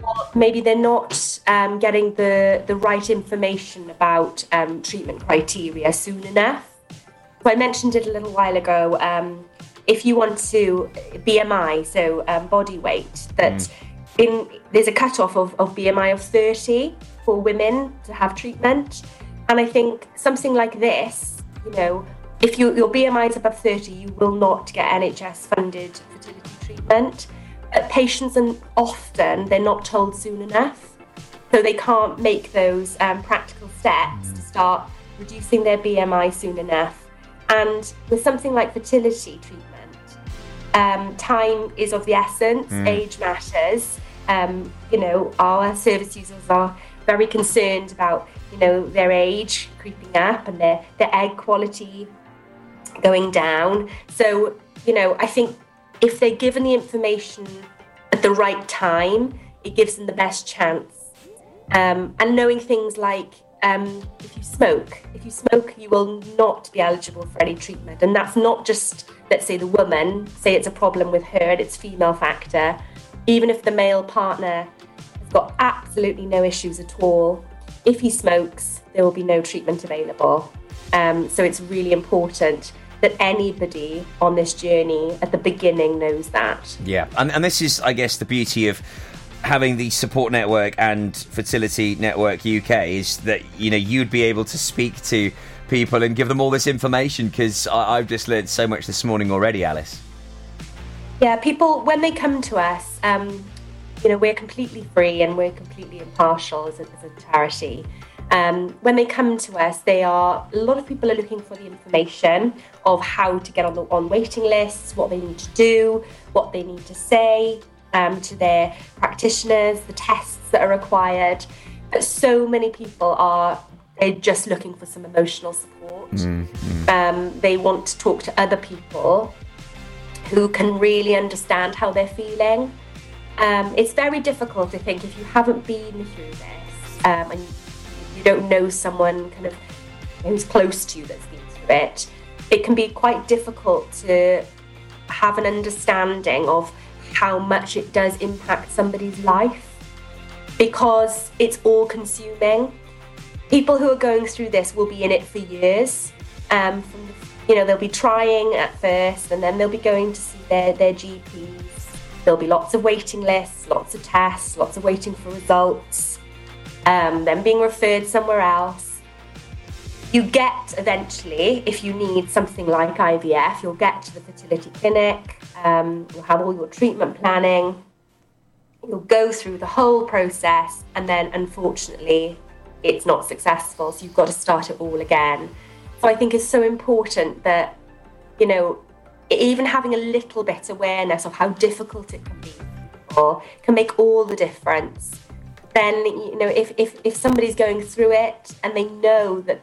or 0.03 0.15
maybe 0.33 0.61
they're 0.61 0.77
not 0.77 1.39
um, 1.47 1.79
getting 1.79 2.13
the 2.15 2.63
the 2.67 2.75
right 2.75 3.09
information 3.09 3.89
about 3.89 4.45
um, 4.51 4.81
treatment 4.81 5.25
criteria 5.27 5.91
soon 5.91 6.23
enough. 6.23 6.65
So 7.43 7.51
I 7.51 7.55
mentioned 7.55 7.95
it 7.95 8.07
a 8.07 8.11
little 8.11 8.31
while 8.31 8.57
ago. 8.57 8.97
Um, 8.99 9.45
if 9.87 10.03
you 10.05 10.15
want 10.15 10.39
to 10.39 10.89
BMI, 11.27 11.85
so 11.85 12.23
um, 12.27 12.47
body 12.47 12.79
weight, 12.79 13.27
that 13.35 13.69
in 14.17 14.47
there's 14.71 14.87
a 14.87 14.91
cutoff 14.91 15.35
of, 15.37 15.53
of 15.59 15.75
BMI 15.75 16.13
of 16.13 16.21
30 16.21 16.95
for 17.23 17.39
women 17.39 17.93
to 18.05 18.13
have 18.13 18.35
treatment, 18.35 19.03
and 19.49 19.59
I 19.59 19.65
think 19.65 20.07
something 20.15 20.53
like 20.53 20.79
this, 20.79 21.43
you 21.65 21.71
know, 21.71 22.05
if 22.41 22.59
you, 22.59 22.75
your 22.75 22.91
BMI 22.91 23.29
is 23.29 23.37
above 23.37 23.57
30, 23.59 23.91
you 23.91 24.07
will 24.19 24.35
not 24.35 24.71
get 24.73 24.89
NHS 25.01 25.47
funded 25.55 25.97
fertility 26.13 26.49
treatment. 26.65 27.27
Uh, 27.73 27.87
patients 27.89 28.35
and 28.35 28.59
often 28.77 29.45
they're 29.49 29.59
not 29.59 29.83
told 29.85 30.15
soon 30.15 30.41
enough, 30.41 30.97
so 31.51 31.61
they 31.61 31.73
can't 31.73 32.19
make 32.19 32.51
those 32.51 32.97
um, 32.99 33.21
practical 33.23 33.69
steps 33.79 34.31
to 34.31 34.41
start 34.41 34.89
reducing 35.19 35.63
their 35.63 35.77
BMI 35.77 36.33
soon 36.33 36.57
enough. 36.57 37.07
And 37.49 37.91
with 38.09 38.21
something 38.23 38.53
like 38.53 38.73
fertility 38.73 39.39
treatment, 39.41 40.17
um, 40.73 41.15
time 41.15 41.71
is 41.77 41.93
of 41.93 42.05
the 42.05 42.13
essence, 42.13 42.71
Mm. 42.71 42.87
age 42.87 43.19
matters. 43.19 43.99
Um, 44.27 44.71
you 44.91 44.99
know, 44.99 45.31
our 45.39 45.75
service 45.75 46.17
users 46.17 46.49
are 46.49 46.75
very 47.05 47.27
concerned 47.27 47.91
about, 47.91 48.27
you 48.51 48.57
know, 48.57 48.87
their 48.87 49.11
age 49.11 49.69
creeping 49.79 50.15
up 50.15 50.47
and 50.47 50.59
their, 50.59 50.83
their 50.97 51.13
egg 51.13 51.37
quality 51.37 52.07
going 53.01 53.31
down. 53.31 53.89
So, 54.09 54.57
you 54.85 54.93
know, 54.93 55.15
I 55.19 55.27
think 55.27 55.57
if 56.01 56.19
they're 56.19 56.35
given 56.35 56.63
the 56.63 56.73
information 56.73 57.47
at 58.11 58.21
the 58.21 58.31
right 58.31 58.67
time, 58.67 59.39
it 59.63 59.75
gives 59.75 59.95
them 59.95 60.05
the 60.05 60.13
best 60.13 60.47
chance. 60.47 60.93
Um, 61.71 62.15
and 62.19 62.35
knowing 62.35 62.59
things 62.59 62.97
like 62.97 63.33
um, 63.63 64.07
if 64.19 64.37
you 64.37 64.43
smoke, 64.43 65.01
if 65.15 65.25
you 65.25 65.31
smoke, 65.31 65.73
you 65.77 65.89
will 65.89 66.21
not 66.37 66.69
be 66.71 66.81
eligible 66.81 67.25
for 67.25 67.41
any 67.41 67.55
treatment. 67.55 68.03
And 68.03 68.15
that's 68.15 68.35
not 68.35 68.65
just, 68.65 69.09
let's 69.31 69.45
say, 69.47 69.57
the 69.57 69.67
woman, 69.67 70.27
say 70.27 70.53
it's 70.53 70.67
a 70.67 70.71
problem 70.71 71.11
with 71.11 71.23
her 71.23 71.39
and 71.39 71.59
it's 71.59 71.75
female 71.75 72.13
factor. 72.13 72.77
Even 73.25 73.49
if 73.49 73.63
the 73.63 73.71
male 73.71 74.03
partner 74.03 74.67
has 75.19 75.29
got 75.31 75.55
absolutely 75.57 76.27
no 76.27 76.43
issues 76.43 76.79
at 76.79 76.93
all, 76.99 77.43
if 77.85 77.99
he 77.99 78.09
smokes, 78.09 78.81
there 78.93 79.03
will 79.03 79.11
be 79.11 79.23
no 79.23 79.41
treatment 79.41 79.83
available. 79.83 80.51
Um, 80.93 81.29
so 81.29 81.43
it's 81.43 81.61
really 81.61 81.91
important 81.91 82.71
that 83.01 83.15
anybody 83.19 84.05
on 84.21 84.35
this 84.35 84.53
journey 84.53 85.17
at 85.21 85.31
the 85.31 85.37
beginning 85.37 85.99
knows 85.99 86.29
that. 86.29 86.77
Yeah, 86.83 87.07
and, 87.17 87.31
and 87.31 87.43
this 87.43 87.61
is, 87.61 87.79
I 87.81 87.93
guess, 87.93 88.17
the 88.17 88.25
beauty 88.25 88.67
of 88.67 88.81
having 89.43 89.77
the 89.77 89.91
support 89.91 90.31
network 90.31 90.73
and 90.79 91.15
fertility 91.15 91.93
network 91.95 92.39
UK 92.39 92.87
is 92.87 93.17
that 93.17 93.41
you 93.59 93.69
know 93.69 93.77
you'd 93.77 94.09
be 94.09 94.23
able 94.23 94.43
to 94.43 94.57
speak 94.57 94.99
to 95.03 95.31
people 95.67 96.01
and 96.01 96.15
give 96.15 96.27
them 96.27 96.41
all 96.41 96.49
this 96.49 96.65
information 96.65 97.27
because 97.27 97.67
I've 97.67 98.07
just 98.07 98.27
learned 98.27 98.49
so 98.49 98.67
much 98.67 98.87
this 98.87 99.03
morning 99.03 99.31
already, 99.31 99.63
Alice. 99.63 100.01
Yeah, 101.21 101.35
people 101.37 101.81
when 101.81 102.01
they 102.01 102.11
come 102.11 102.41
to 102.43 102.57
us, 102.57 102.99
um, 103.03 103.43
you 104.05 104.11
know, 104.11 104.19
we're 104.19 104.35
completely 104.35 104.83
free 104.93 105.23
and 105.23 105.35
we're 105.35 105.51
completely 105.51 105.97
impartial 105.97 106.67
as 106.67 106.79
a, 106.79 106.83
as 106.83 107.03
a 107.05 107.21
charity. 107.21 107.83
Um, 108.29 108.69
when 108.81 108.95
they 108.95 109.05
come 109.05 109.35
to 109.39 109.57
us, 109.57 109.79
they 109.79 110.03
are 110.03 110.47
a 110.53 110.57
lot 110.57 110.77
of 110.77 110.85
people 110.85 111.11
are 111.11 111.15
looking 111.15 111.39
for 111.39 111.55
the 111.55 111.65
information 111.65 112.53
of 112.85 113.01
how 113.01 113.39
to 113.39 113.51
get 113.51 113.65
on 113.65 113.73
the 113.73 113.81
on 113.85 114.07
waiting 114.07 114.43
lists, 114.43 114.95
what 114.95 115.09
they 115.09 115.17
need 115.17 115.39
to 115.39 115.49
do, 115.51 116.03
what 116.33 116.53
they 116.53 116.61
need 116.61 116.85
to 116.85 116.93
say 116.93 117.59
um, 117.93 118.21
to 118.21 118.35
their 118.35 118.75
practitioners, 118.97 119.79
the 119.81 119.93
tests 119.93 120.49
that 120.51 120.61
are 120.61 120.69
required. 120.69 121.43
But 121.91 122.03
so 122.03 122.47
many 122.47 122.69
people 122.69 123.15
are 123.17 123.59
they're 123.99 124.11
just 124.11 124.45
looking 124.45 124.75
for 124.75 124.85
some 124.85 125.03
emotional 125.05 125.53
support. 125.53 126.11
Um, 126.89 127.39
they 127.39 127.57
want 127.57 127.87
to 127.87 127.97
talk 127.97 128.21
to 128.23 128.39
other 128.39 128.57
people 128.57 129.33
who 130.29 130.47
can 130.49 130.77
really 130.77 131.15
understand 131.15 131.73
how 131.73 131.91
they're 131.91 132.07
feeling. 132.07 132.71
Um, 133.37 133.73
it's 133.77 133.93
very 133.93 134.19
difficult, 134.19 134.73
I 134.73 134.77
think, 134.77 135.03
if 135.03 135.17
you 135.17 135.23
haven't 135.25 135.65
been 135.67 136.05
through 136.05 136.31
this 136.31 137.05
um, 137.05 137.31
and 137.31 137.39
you 138.15 138.23
don't 138.23 138.47
know 138.47 138.69
someone 138.69 139.29
kind 139.31 139.47
of 139.47 139.53
who's 140.23 140.43
close 140.43 140.85
to 140.85 140.99
you 140.99 141.05
that's 141.05 141.25
been 141.27 141.39
through 141.49 141.75
it. 141.75 142.09
It 142.51 142.63
can 142.63 142.75
be 142.75 142.89
quite 142.89 143.27
difficult 143.27 143.91
to 143.93 144.43
have 145.07 145.37
an 145.37 145.45
understanding 145.45 146.47
of 146.47 146.71
how 147.13 147.37
much 147.39 147.77
it 147.77 147.91
does 147.93 148.17
impact 148.17 148.71
somebody's 148.71 149.19
life 149.23 149.75
because 150.57 151.31
it's 151.39 151.59
all 151.63 151.85
consuming. 151.85 152.71
People 153.49 153.77
who 153.77 153.91
are 153.91 153.97
going 153.97 154.25
through 154.25 154.49
this 154.49 154.75
will 154.75 154.87
be 154.87 155.03
in 155.03 155.11
it 155.11 155.23
for 155.23 155.39
years. 155.39 156.11
Um, 156.51 156.81
the, 156.81 157.53
you 157.53 157.55
know, 157.55 157.65
they'll 157.65 157.77
be 157.77 157.87
trying 157.87 158.53
at 158.55 158.79
first, 158.79 159.31
and 159.31 159.41
then 159.41 159.57
they'll 159.57 159.69
be 159.69 159.77
going 159.77 160.13
to 160.13 160.21
see 160.21 160.39
their 160.49 160.73
their 160.73 160.93
GPs. 160.93 161.64
There'll 162.25 162.39
be 162.39 162.47
lots 162.47 162.73
of 162.73 162.83
waiting 162.83 163.21
lists, 163.21 163.69
lots 163.69 163.93
of 163.93 164.01
tests, 164.01 164.57
lots 164.57 164.77
of 164.77 164.83
waiting 164.83 165.13
for 165.13 165.29
results, 165.29 166.17
um, 166.87 167.23
then 167.23 167.43
being 167.43 167.61
referred 167.61 168.07
somewhere 168.07 168.41
else. 168.41 168.99
You 170.11 170.23
get 170.23 170.73
eventually, 170.79 171.61
if 171.67 171.83
you 171.83 171.93
need 171.93 172.31
something 172.31 172.65
like 172.65 172.95
IVF, 172.95 173.61
you'll 173.61 173.75
get 173.75 174.01
to 174.01 174.13
the 174.15 174.21
fertility 174.21 174.71
clinic. 174.71 175.39
Um, 175.63 176.07
you'll 176.13 176.23
have 176.23 176.41
all 176.41 176.53
your 176.53 176.65
treatment 176.65 177.15
planning. 177.15 177.83
You'll 178.87 179.01
go 179.01 179.31
through 179.31 179.59
the 179.59 179.67
whole 179.67 180.05
process, 180.07 180.83
and 180.95 181.07
then 181.07 181.29
unfortunately, 181.33 182.39
it's 182.81 183.05
not 183.05 183.25
successful. 183.25 183.91
So 183.91 184.03
you've 184.03 184.15
got 184.15 184.27
to 184.27 184.33
start 184.33 184.71
it 184.71 184.81
all 184.81 184.99
again. 184.99 185.53
So 186.01 186.07
I 186.07 186.15
think 186.15 186.33
it's 186.33 186.47
so 186.47 186.63
important 186.63 187.43
that, 187.43 187.77
you 188.39 188.47
know, 188.47 188.79
even 189.29 189.65
having 189.65 189.93
a 189.93 189.97
little 189.97 190.43
bit 190.43 190.69
awareness 190.69 191.25
of 191.25 191.33
how 191.33 191.49
difficult 191.49 192.13
it 192.13 192.23
can 192.23 192.39
be 192.41 192.51
people 193.15 193.43
can 193.63 193.75
make 193.75 193.97
all 193.99 194.25
the 194.25 194.35
difference. 194.35 195.19
Then, 195.73 196.05
you 196.05 196.37
know, 196.37 196.47
if, 196.47 196.71
if, 196.77 196.99
if 197.03 197.15
somebody's 197.15 197.55
going 197.55 197.81
through 197.81 198.13
it 198.13 198.55
and 198.63 198.75
they 198.75 198.85
know 198.85 199.41
that 199.41 199.61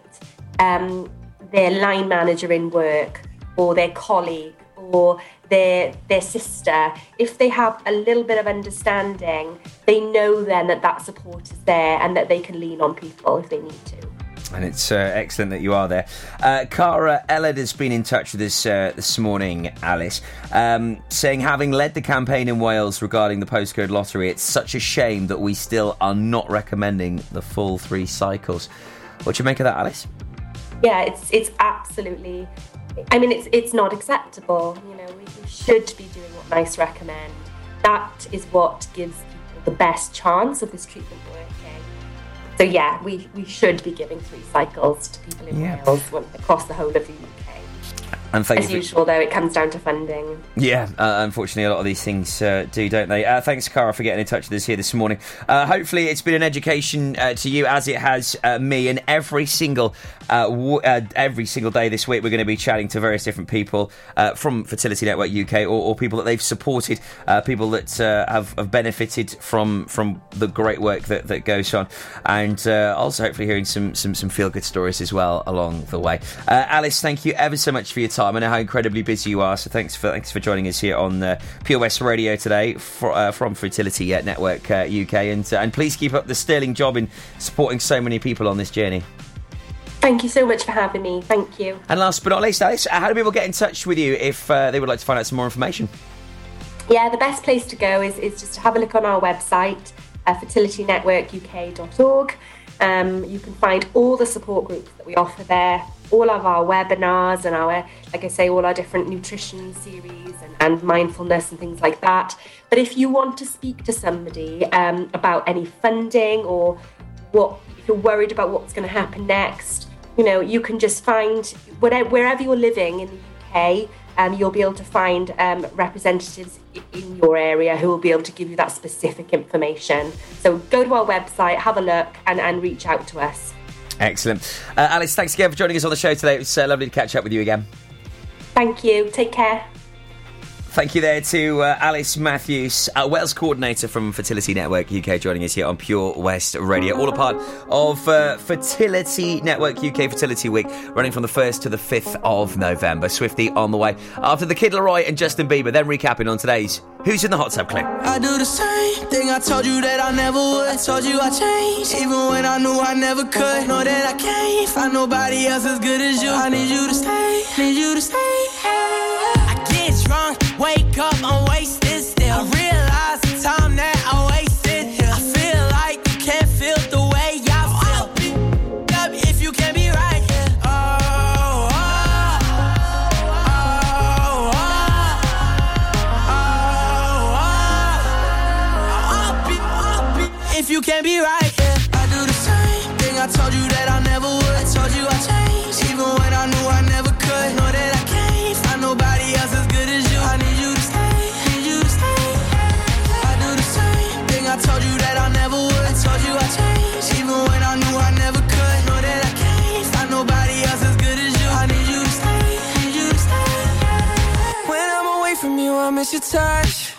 um, 0.59 1.11
their 1.53 1.71
line 1.71 2.09
manager 2.09 2.53
in 2.53 2.71
work 2.71 3.23
or 3.57 3.75
their 3.75 3.91
colleague 3.91 4.55
or 4.77 5.21
their 5.49 5.95
their 6.09 6.21
sister, 6.21 6.93
if 7.19 7.39
they 7.39 7.49
have 7.49 7.81
a 7.87 7.93
little 7.93 8.25
bit 8.25 8.39
of 8.39 8.47
understanding, 8.47 9.59
they 9.87 10.01
know 10.01 10.45
then 10.45 10.67
that 10.67 10.83
that 10.83 11.03
support 11.03 11.51
is 11.51 11.59
there 11.65 11.99
and 12.03 12.17
that 12.17 12.29
they 12.29 12.41
can 12.41 12.59
lean 12.61 12.81
on 12.81 12.95
people 12.95 13.39
if 13.39 13.49
they 13.49 13.61
need 13.61 13.85
to. 13.87 14.22
And 14.55 14.65
it's 14.65 14.93
uh, 14.93 14.97
excellent 14.97 15.51
that 15.51 15.61
you 15.61 15.73
are 15.75 15.89
there. 15.89 16.07
Uh, 16.43 16.67
Cara 16.71 17.25
Ellard 17.29 17.57
has 17.57 17.73
been 17.73 17.93
in 17.93 18.03
touch 18.03 18.33
with 18.33 18.43
us 18.43 18.67
uh, 18.67 18.93
this 18.95 19.19
morning, 19.19 19.73
Alice, 19.83 20.21
um, 20.53 21.03
saying, 21.09 21.41
having 21.41 21.73
led 21.73 21.95
the 21.95 22.03
campaign 22.03 22.49
in 22.49 22.59
Wales 22.59 23.01
regarding 23.01 23.41
the 23.41 23.47
postcode 23.47 23.89
lottery, 23.89 24.29
it's 24.29 24.43
such 24.43 24.75
a 24.75 24.81
shame 24.81 25.27
that 25.29 25.41
we 25.41 25.55
still 25.55 25.97
are 26.01 26.15
not 26.15 26.49
recommending 26.51 27.23
the 27.33 27.43
full 27.43 27.79
three 27.79 28.07
cycles. 28.07 28.69
What 29.25 29.37
do 29.37 29.41
you 29.41 29.45
make 29.45 29.61
of 29.61 29.65
that, 29.65 29.77
Alice? 29.77 30.07
yeah, 30.83 31.03
it's 31.03 31.31
it's 31.33 31.51
absolutely. 31.61 32.47
I 33.11 33.19
mean, 33.19 33.33
it's 33.33 33.49
it's 33.53 33.73
not 33.73 33.93
acceptable. 33.93 34.77
You 34.89 34.97
know, 34.97 35.07
we, 35.17 35.23
should 35.49 35.93
be 35.97 36.05
doing 36.15 36.35
what 36.35 36.49
NICE 36.51 36.79
recommend. 36.79 37.33
That 37.83 38.27
is 38.33 38.45
what 38.47 38.87
gives 38.95 39.17
people 39.19 39.63
the 39.65 39.71
best 39.71 40.15
chance 40.15 40.63
of 40.63 40.73
this 40.73 40.87
treatment 40.87 41.21
working. 41.31 41.41
So 42.59 42.65
yeah, 42.65 43.03
we, 43.03 43.29
we 43.35 43.45
should 43.45 43.83
be 43.83 43.93
giving 43.93 44.21
three 44.21 44.43
cycles 44.53 45.09
to 45.09 45.21
people 45.21 45.47
in 45.49 45.61
Yeah. 45.61 45.83
Wales 45.85 46.13
across 46.35 46.67
the 46.67 46.75
whole 46.75 46.89
of 46.89 46.95
the 46.95 47.13
UK. 47.13 48.19
And 48.33 48.47
thank 48.47 48.61
As 48.61 48.70
you. 48.70 48.70
For- 48.70 48.76
usual, 48.76 49.05
though, 49.05 49.20
it 49.20 49.30
comes 49.30 49.53
down 49.55 49.70
to 49.70 49.78
funding. 49.78 50.43
Yeah, 50.57 50.89
uh, 50.99 51.16
unfortunately, 51.24 51.64
a 51.64 51.70
lot 51.70 51.78
of 51.78 51.85
these 51.85 52.03
things 52.03 52.41
uh, 52.41 52.66
do, 52.72 52.89
don't 52.89 53.09
they? 53.09 53.24
Uh, 53.24 53.41
thanks, 53.41 53.68
Cara, 53.68 53.93
for 53.93 54.03
getting 54.03 54.20
in 54.20 54.26
touch 54.26 54.49
with 54.49 54.57
us 54.57 54.64
here 54.66 54.76
this 54.76 54.95
morning. 54.95 55.18
Uh, 55.49 55.66
hopefully, 55.66 56.09
it's 56.09 56.22
been 56.22 56.35
an 56.35 56.43
education 56.43 57.16
uh, 57.18 57.35
to 57.35 57.51
you, 57.51 57.66
as 57.66 57.89
it 57.89 57.97
has 57.97 58.37
uh, 58.43 58.59
me. 58.59 58.89
And 58.89 59.03
every 59.07 59.47
single 59.47 59.95
uh, 60.30 60.49
w- 60.49 60.80
uh, 60.80 61.03
every 61.14 61.45
single 61.45 61.70
day 61.70 61.89
this 61.89 62.09
week, 62.09 62.22
we're 62.22 62.30
going 62.30 62.39
to 62.39 62.45
be 62.47 62.57
chatting 62.57 62.89
to 62.89 63.01
various 63.01 63.24
different 63.24 63.51
people 63.51 63.91
uh, 64.16 64.35
from 64.35 64.64
Fertility 64.64 65.05
Network 65.05 65.30
UK, 65.30 65.61
or, 65.62 65.66
or 65.68 65.95
people 65.95 66.16
that 66.18 66.24
they've 66.24 66.41
supported, 66.41 67.01
uh, 67.26 67.43
people 67.43 67.68
that 67.70 68.01
uh, 68.01 68.24
have, 68.33 68.55
have 68.57 68.70
benefited 68.70 69.30
from 69.41 69.85
from 69.87 70.22
the 70.30 70.47
great 70.47 70.78
work 70.80 71.03
that, 71.05 71.26
that 71.28 71.45
goes 71.45 71.74
on, 71.74 71.87
and 72.24 72.66
uh, 72.66 72.95
also 72.97 73.24
hopefully 73.24 73.47
hearing 73.47 73.66
some 73.66 73.95
some, 73.95 74.14
some 74.14 74.30
feel 74.30 74.49
good 74.49 74.64
stories 74.64 75.01
as 75.03 75.12
well 75.12 75.43
along 75.47 75.85
the 75.87 75.99
way. 75.99 76.18
Uh, 76.49 76.64
Alice, 76.68 77.03
thank 77.03 77.24
you 77.26 77.33
ever 77.35 77.57
so 77.57 77.70
much 77.70 77.93
for 77.93 78.01
your 78.01 78.09
time. 78.09 78.22
I 78.25 78.39
know 78.39 78.49
how 78.49 78.59
incredibly 78.59 79.03
busy 79.03 79.31
you 79.31 79.41
are, 79.41 79.57
so 79.57 79.70
thanks 79.70 79.97
for 79.97 80.11
thanks 80.11 80.31
for 80.31 80.41
joining 80.41 80.68
us 80.68 80.79
here 80.79 80.97
on 80.97 81.23
uh, 81.23 81.41
Pure 81.64 81.81
West 81.81 82.01
Radio 82.01 82.37
today 82.37 82.75
for, 82.75 83.12
uh, 83.12 83.33
from 83.33 83.55
Fertility 83.55 84.14
uh, 84.14 84.23
Network 84.23 84.70
uh, 84.70 84.85
UK, 84.85 85.14
and 85.14 85.53
uh, 85.53 85.57
and 85.57 85.73
please 85.73 85.97
keep 85.97 86.14
up 86.14 86.27
the 86.27 86.35
sterling 86.35 86.75
job 86.75 86.97
in 86.97 87.09
supporting 87.39 87.81
so 87.81 88.01
many 88.01 88.18
people 88.18 88.49
on 88.49 88.59
this 88.59 88.70
journey. 88.70 89.03
Thank 90.03 90.25
you 90.25 90.29
so 90.29 90.45
much 90.45 90.64
for 90.64 90.73
having 90.73 91.03
me. 91.03 91.23
Thank 91.23 91.61
you. 91.61 91.79
And 91.89 92.01
last 92.01 92.25
but 92.25 92.31
not 92.31 92.43
least, 92.43 92.61
Alice, 92.61 92.89
uh, 92.91 92.99
how 92.99 93.09
do 93.09 93.14
people 93.14 93.31
get 93.31 93.47
in 93.47 93.53
touch 93.53 93.87
with 93.87 93.99
you 93.99 94.14
if 94.14 94.51
uh, 94.51 94.73
they 94.73 94.81
would 94.81 94.89
like 94.89 94.99
to 94.99 95.05
find 95.05 95.18
out 95.18 95.27
some 95.27 95.37
more 95.37 95.47
information? 95.47 95.89
Yeah, 96.91 97.09
the 97.09 97.18
best 97.18 97.45
place 97.45 97.64
to 97.66 97.77
go 97.77 98.03
is, 98.03 98.18
is 98.18 98.41
just 98.41 98.55
to 98.55 98.61
have 98.62 98.75
a 98.75 98.81
look 98.81 98.97
on 98.97 99.07
our 99.07 99.20
website, 99.20 99.93
uh, 100.27 100.35
fertilitynetworkuk.org. 100.35 102.37
Um, 102.81 103.25
you 103.25 103.39
can 103.39 103.55
find 103.55 103.87
all 103.95 104.16
the 104.16 104.27
support 104.27 104.64
groups 104.64 104.91
that 104.99 105.07
we 105.07 105.14
offer 105.14 105.45
there, 105.45 105.85
all 106.13 106.31
of 106.31 106.45
our 106.47 106.65
webinars 106.65 107.45
and 107.45 107.57
our, 107.57 107.89
like 108.13 108.23
I 108.23 108.29
say, 108.29 108.49
all 108.49 108.65
our 108.65 108.75
different 108.75 109.09
nutrition 109.09 109.75
series 109.75 110.35
and, 110.43 110.55
and 110.61 110.83
mindfulness 110.83 111.51
and 111.51 111.59
things 111.59 111.81
like 111.81 112.01
that. 112.03 112.39
But 112.69 112.79
if 112.79 112.97
you 112.97 113.09
want 113.09 113.37
to 113.39 113.47
speak 113.47 113.83
to 113.85 113.93
somebody 113.93 114.65
um, 114.67 115.11
about 115.15 115.49
any 115.49 115.65
funding 115.65 116.41
or 116.41 116.79
what, 117.33 117.59
if 117.79 117.89
you're 117.89 117.97
worried 117.97 118.31
about 118.31 118.51
what's 118.51 118.73
going 118.73 118.87
to 118.87 118.93
happen 118.93 119.27
next, 119.27 119.89
you 120.17 120.25
know, 120.25 120.41
you 120.41 120.61
can 120.61 120.79
just 120.79 121.03
find 121.03 121.47
whatever, 121.81 122.09
wherever 122.11 122.43
you're 122.43 122.57
living 122.57 123.01
in 123.01 123.09
the 123.09 123.59
UK, 123.59 123.89
um, 124.19 124.35
you'll 124.35 124.51
be 124.51 124.61
able 124.61 124.75
to 124.75 124.85
find 124.85 125.35
um, 125.39 125.67
representatives 125.73 126.59
in 126.93 127.17
your 127.17 127.37
area 127.37 127.77
who 127.77 127.89
will 127.89 127.99
be 127.99 128.11
able 128.11 128.23
to 128.23 128.33
give 128.33 128.51
you 128.51 128.57
that 128.57 128.71
specific 128.71 129.33
information. 129.33 130.13
So 130.41 130.59
go 130.59 130.85
to 130.85 130.95
our 130.95 131.07
website, 131.07 131.57
have 131.57 131.79
a 131.79 131.81
look, 131.81 132.09
and, 132.27 132.39
and 132.39 132.63
reach 132.63 132.87
out 132.87 133.09
to 133.09 133.21
us. 133.21 133.55
Excellent. 134.03 134.43
Uh, 134.77 134.89
Alice, 134.91 135.15
thanks 135.15 135.35
again 135.35 135.51
for 135.51 135.57
joining 135.57 135.77
us 135.77 135.85
on 135.85 135.91
the 135.91 135.97
show 135.97 136.13
today. 136.13 136.35
It 136.35 136.41
was 136.41 136.59
uh, 136.59 136.67
lovely 136.67 136.87
to 136.87 136.93
catch 136.93 137.15
up 137.15 137.23
with 137.23 137.33
you 137.33 137.41
again. 137.41 137.65
Thank 138.53 138.83
you. 138.83 139.09
Take 139.11 139.31
care. 139.31 139.65
Thank 140.73 140.95
you 140.95 141.03
there 141.03 141.20
to 141.20 141.61
uh, 141.61 141.77
Alice 141.81 142.16
Matthews, 142.16 142.89
uh, 142.97 143.07
Wales 143.07 143.35
coordinator 143.35 143.89
from 143.89 144.11
Fertility 144.11 144.55
Network 144.55 144.91
UK, 144.91 145.20
joining 145.20 145.45
us 145.45 145.53
here 145.53 145.66
on 145.66 145.77
Pure 145.77 146.14
West 146.14 146.55
Radio. 146.55 146.99
All 146.99 147.11
a 147.11 147.14
part 147.14 147.37
of 147.68 148.09
uh, 148.09 148.39
Fertility 148.39 149.43
Network 149.43 149.85
UK 149.85 150.11
Fertility 150.11 150.49
Week, 150.49 150.66
running 150.95 151.12
from 151.12 151.20
the 151.20 151.29
1st 151.29 151.61
to 151.61 151.68
the 151.68 151.77
5th 151.77 152.18
of 152.25 152.57
November. 152.57 153.11
Swifty 153.11 153.51
on 153.51 153.70
the 153.70 153.77
way. 153.77 153.95
After 154.16 154.47
the 154.47 154.55
Kid 154.55 154.73
Laroi 154.73 155.07
and 155.07 155.18
Justin 155.18 155.47
Bieber, 155.47 155.70
then 155.70 155.85
recapping 155.85 156.31
on 156.31 156.39
today's 156.39 156.81
Who's 157.05 157.23
in 157.23 157.31
the 157.31 157.37
Hot 157.37 157.53
Tub 157.53 157.68
clip. 157.68 157.85
I 157.85 158.18
do 158.18 158.39
the 158.39 158.47
same 158.47 159.07
thing 159.11 159.29
I 159.29 159.41
told 159.41 159.66
you 159.66 159.79
that 159.83 160.03
I 160.03 160.11
never 160.11 160.39
would. 160.39 160.68
I 160.70 160.77
told 160.77 161.05
you 161.05 161.20
I 161.20 161.29
changed, 161.29 161.95
even 161.97 162.29
when 162.31 162.47
I 162.47 162.57
knew 162.57 162.81
I 162.81 162.95
never 162.95 163.25
could. 163.25 163.68
Know 163.68 163.85
that 163.85 164.14
I 164.14 164.16
can't 164.16 164.68
find 164.70 164.95
nobody 164.95 165.49
else 165.49 165.66
as 165.66 165.81
good 165.81 166.01
as 166.01 166.23
you. 166.23 166.31
I 166.31 166.49
need 166.49 166.70
you 166.70 166.89
to 166.89 166.95
stay, 166.95 167.45
need 167.59 167.79
you 167.79 167.95
to 167.95 168.01
stay. 168.01 168.47
Get 168.62 169.41
drunk, 170.13 170.37
wake 170.59 170.99
up, 170.99 171.15
I'm 171.25 171.45
wasted 171.49 172.03
still. 172.05 172.41
I 172.41 172.43
realize 172.61 173.21
the 173.23 173.33
time 173.49 173.77
that 173.77 173.97
I 174.13 174.15
wasted. 174.33 174.85
I 175.17 175.19
feel 175.35 175.63
like 175.79 175.99
you 176.11 176.19
can't 176.29 176.51
feel 176.61 176.81
the 176.95 177.03
way 177.15 177.41
I 177.61 177.63
feel. 177.81 178.37
Up 179.01 179.11
if 179.31 179.41
you 179.43 179.53
can 179.53 179.73
be 179.75 179.89
right 179.89 180.23
here. 180.31 180.51
Oh, 180.65 180.71
oh, 181.73 182.39
oh, 183.49 183.57
oh, 183.57 184.59
oh, 186.29 186.61
oh, 190.21 190.59
If 190.59 190.67
you 190.69 190.81
can't 190.83 191.05
be 191.05 191.19
right. 191.21 191.53
I 192.01 192.03
do 192.15 192.21
the 192.33 192.39
same 192.51 192.91
thing 192.99 193.15
I 193.19 193.27
told 193.39 193.53
you 193.55 193.65
that 193.75 193.89
I 193.97 193.99
never 194.13 194.29
would. 194.29 194.57
I 194.63 194.65
told 194.77 194.93
you 194.99 195.05
I 195.09 195.17
changed, 195.31 195.81
even 195.91 196.09
when 196.21 196.33
I 196.35 196.52
miss 216.03 216.13
your 216.13 216.21
touch. 216.21 216.91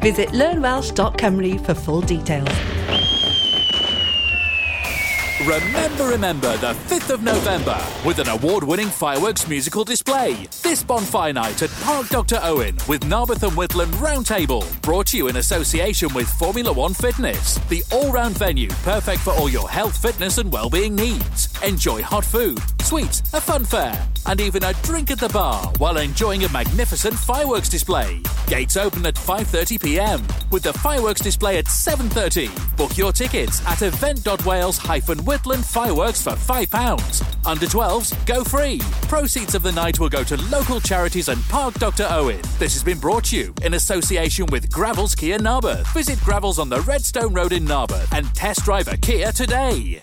Visit 0.00 0.28
learnwelsh.cymru 0.30 1.64
for 1.64 1.74
full 1.74 2.00
details. 2.02 2.77
Remember, 5.46 6.08
remember 6.08 6.56
the 6.56 6.74
5th 6.88 7.10
of 7.10 7.22
November 7.22 7.80
with 8.04 8.18
an 8.18 8.28
award 8.28 8.64
winning 8.64 8.88
fireworks 8.88 9.46
musical 9.46 9.84
display. 9.84 10.34
This 10.64 10.82
bonfire 10.82 11.32
night 11.32 11.62
at 11.62 11.70
Park 11.82 12.08
Dr. 12.08 12.40
Owen 12.42 12.76
with 12.88 13.02
Narberth 13.02 13.44
and 13.44 13.52
Whitland 13.52 13.92
Roundtable. 14.00 14.64
Brought 14.82 15.06
to 15.08 15.16
you 15.16 15.28
in 15.28 15.36
association 15.36 16.12
with 16.12 16.28
Formula 16.28 16.72
One 16.72 16.92
Fitness, 16.92 17.54
the 17.68 17.84
all 17.92 18.10
round 18.10 18.36
venue 18.36 18.68
perfect 18.82 19.20
for 19.20 19.32
all 19.32 19.48
your 19.48 19.70
health, 19.70 19.96
fitness, 20.02 20.38
and 20.38 20.52
well-being 20.52 20.96
needs. 20.96 21.48
Enjoy 21.62 22.02
hot 22.02 22.24
food, 22.24 22.58
sweets, 22.82 23.20
a 23.32 23.40
fun 23.40 23.64
fair, 23.64 24.08
and 24.26 24.40
even 24.40 24.64
a 24.64 24.72
drink 24.82 25.12
at 25.12 25.20
the 25.20 25.28
bar 25.28 25.72
while 25.78 25.98
enjoying 25.98 26.44
a 26.44 26.48
magnificent 26.48 27.14
fireworks 27.14 27.68
display. 27.68 28.20
Gates 28.48 28.76
open 28.76 29.06
at 29.06 29.14
5:30 29.14 29.80
p.m. 29.80 30.20
with 30.50 30.64
the 30.64 30.72
fireworks 30.72 31.20
display 31.20 31.58
at 31.58 31.66
7:30. 31.66 32.50
Book 32.76 32.98
your 32.98 33.12
tickets 33.12 33.64
at 33.68 33.78
event.wales-whitland 35.28 35.64
fireworks 35.64 36.22
for 36.22 36.30
£5. 36.30 37.46
Under 37.46 37.66
12s, 37.66 38.26
go 38.26 38.44
free. 38.44 38.80
Proceeds 39.08 39.54
of 39.54 39.62
the 39.62 39.72
night 39.72 40.00
will 40.00 40.08
go 40.08 40.24
to 40.24 40.36
local 40.50 40.80
charities 40.80 41.28
and 41.28 41.42
Park 41.44 41.74
Dr. 41.74 42.06
Owen. 42.10 42.40
This 42.58 42.74
has 42.74 42.84
been 42.84 42.98
brought 42.98 43.24
to 43.24 43.36
you 43.36 43.54
in 43.62 43.74
association 43.74 44.46
with 44.46 44.70
Gravells 44.70 45.16
Kia 45.16 45.38
Narberth. 45.38 45.92
Visit 45.92 46.18
Gravells 46.20 46.58
on 46.58 46.68
the 46.68 46.80
Redstone 46.80 47.34
Road 47.34 47.52
in 47.52 47.64
Narberth 47.64 48.12
and 48.12 48.26
test 48.34 48.64
drive 48.64 48.88
a 48.88 48.96
Kia 48.96 49.32
today. 49.32 50.02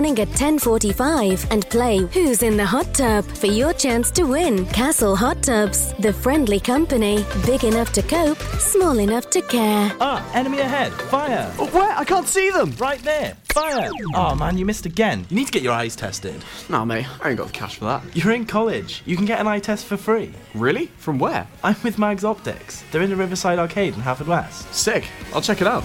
morning 0.00 0.18
at 0.20 0.28
10:45 0.28 1.46
and 1.50 1.68
play 1.68 1.98
Who's 2.14 2.42
in 2.42 2.56
the 2.56 2.64
Hot 2.64 2.94
Tub 2.94 3.22
for 3.22 3.48
your 3.48 3.74
chance 3.74 4.10
to 4.12 4.22
win 4.24 4.64
Castle 4.72 5.14
Hot 5.14 5.42
Tubs, 5.42 5.92
the 5.98 6.10
friendly 6.10 6.58
company, 6.58 7.22
big 7.44 7.64
enough 7.64 7.92
to 7.92 8.02
cope, 8.02 8.38
small 8.58 8.98
enough 8.98 9.28
to 9.28 9.42
care. 9.42 9.92
Ah, 10.00 10.24
enemy 10.32 10.60
ahead. 10.60 10.90
Fire. 11.10 11.44
where? 11.74 11.92
I 11.98 12.04
can't 12.04 12.26
see 12.26 12.48
them. 12.48 12.72
Right 12.78 13.02
there. 13.02 13.36
Fire. 13.52 13.90
Oh, 14.14 14.34
man, 14.34 14.56
you 14.56 14.64
missed 14.64 14.86
again. 14.86 15.26
You 15.28 15.36
need 15.36 15.48
to 15.48 15.52
get 15.52 15.62
your 15.62 15.74
eyes 15.74 15.96
tested. 15.96 16.42
Nah, 16.70 16.86
mate, 16.86 17.06
I 17.22 17.28
ain't 17.28 17.38
got 17.38 17.48
the 17.48 17.52
cash 17.52 17.76
for 17.76 17.84
that. 17.84 18.02
You're 18.16 18.32
in 18.32 18.46
college. 18.46 19.02
You 19.04 19.16
can 19.16 19.26
get 19.26 19.38
an 19.38 19.48
eye 19.48 19.60
test 19.60 19.84
for 19.84 19.98
free. 19.98 20.32
Really? 20.54 20.86
From 20.96 21.18
where? 21.18 21.46
I'm 21.62 21.76
with 21.84 21.98
Mags 21.98 22.24
Optics. 22.24 22.84
They're 22.90 23.02
in 23.02 23.10
the 23.10 23.16
Riverside 23.16 23.58
Arcade 23.58 23.92
in 23.92 24.00
Haverfordwest. 24.00 24.72
Sick. 24.72 25.04
I'll 25.34 25.42
check 25.42 25.60
it 25.60 25.66
out. 25.66 25.84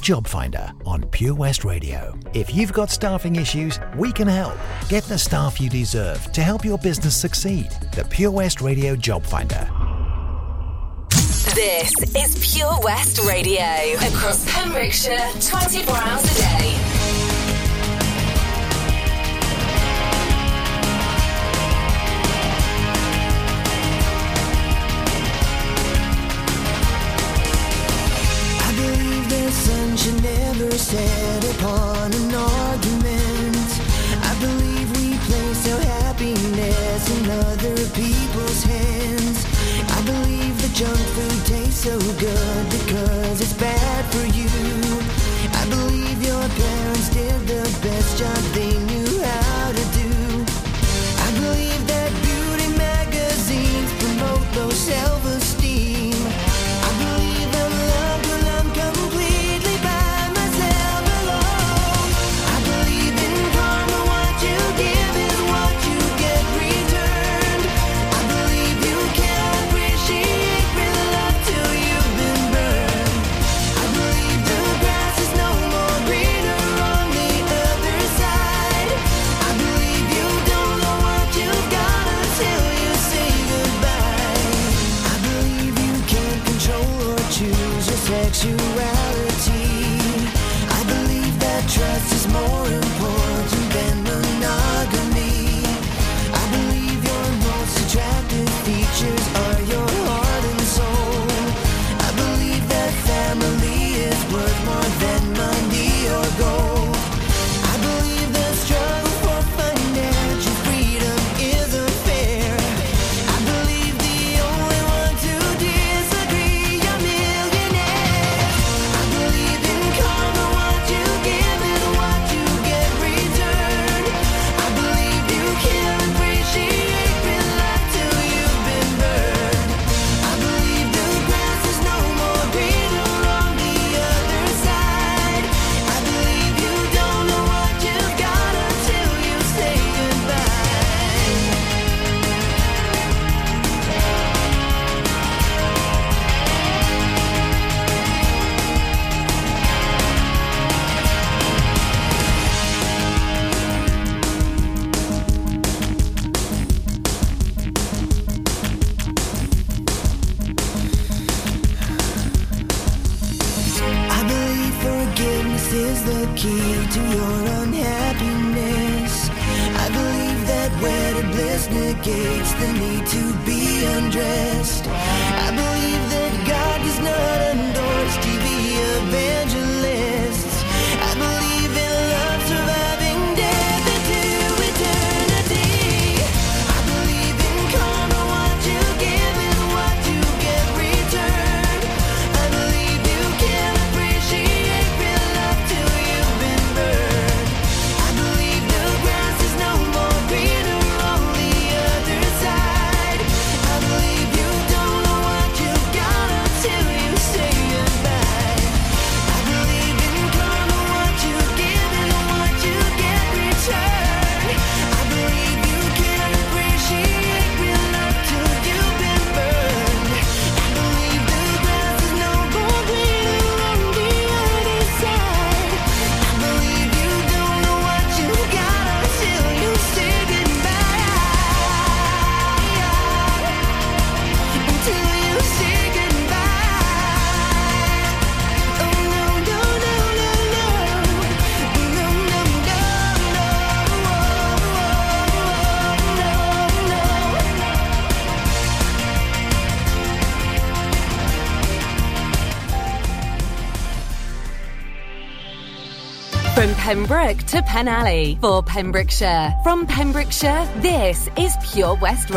Job 0.00 0.28
Finder 0.28 0.72
on 0.84 1.02
Pure 1.08 1.34
West 1.34 1.64
Radio. 1.64 2.16
If 2.32 2.54
you've 2.54 2.72
got 2.72 2.90
staffing 2.90 3.36
issues, 3.36 3.80
we 3.96 4.12
can 4.12 4.28
help. 4.28 4.56
Get 4.88 5.02
the 5.04 5.18
staff 5.18 5.60
you 5.60 5.68
deserve 5.68 6.32
to 6.32 6.42
help 6.42 6.64
your 6.64 6.78
business 6.78 7.16
succeed. 7.16 7.70
The 7.92 8.04
Pure 8.04 8.30
West 8.30 8.60
Radio 8.60 8.94
Job 8.94 9.24
Finder. 9.24 9.68
This 11.54 11.92
is 12.14 12.54
Pure 12.54 12.80
West 12.82 13.18
Radio 13.26 13.64
across 13.94 14.44
Pembrokeshire 14.52 15.30
24 15.40 15.96
hours 15.96 16.24
a 16.24 16.34
day. 16.40 17.15
Should 30.06 30.22
never 30.22 30.70
set 30.70 31.42
upon 31.56 32.14
an 32.14 32.32
argument. 32.32 33.70
I 34.30 34.32
believe 34.38 34.88
we 34.98 35.18
place 35.26 35.72
our 35.72 35.84
happiness 36.00 37.02
in 37.16 37.30
other 37.30 37.76
people's 38.00 38.62
hands. 38.62 39.38
I 39.96 40.00
believe 40.10 40.54
the 40.62 40.72
junk 40.78 41.02
food 41.14 41.46
tastes 41.46 41.82
so 41.82 41.98
good 42.24 42.64
because 42.70 43.05
Pembroke 256.86 257.38
to 257.38 257.62
Penally 257.62 258.40
for 258.40 258.62
Pembrokeshire. 258.62 259.52
From 259.64 259.88
Pembrokeshire, 259.88 260.68
this 260.76 261.28
is 261.36 261.52
Pure 261.72 261.96
West 261.96 262.30
Radio. 262.30 262.34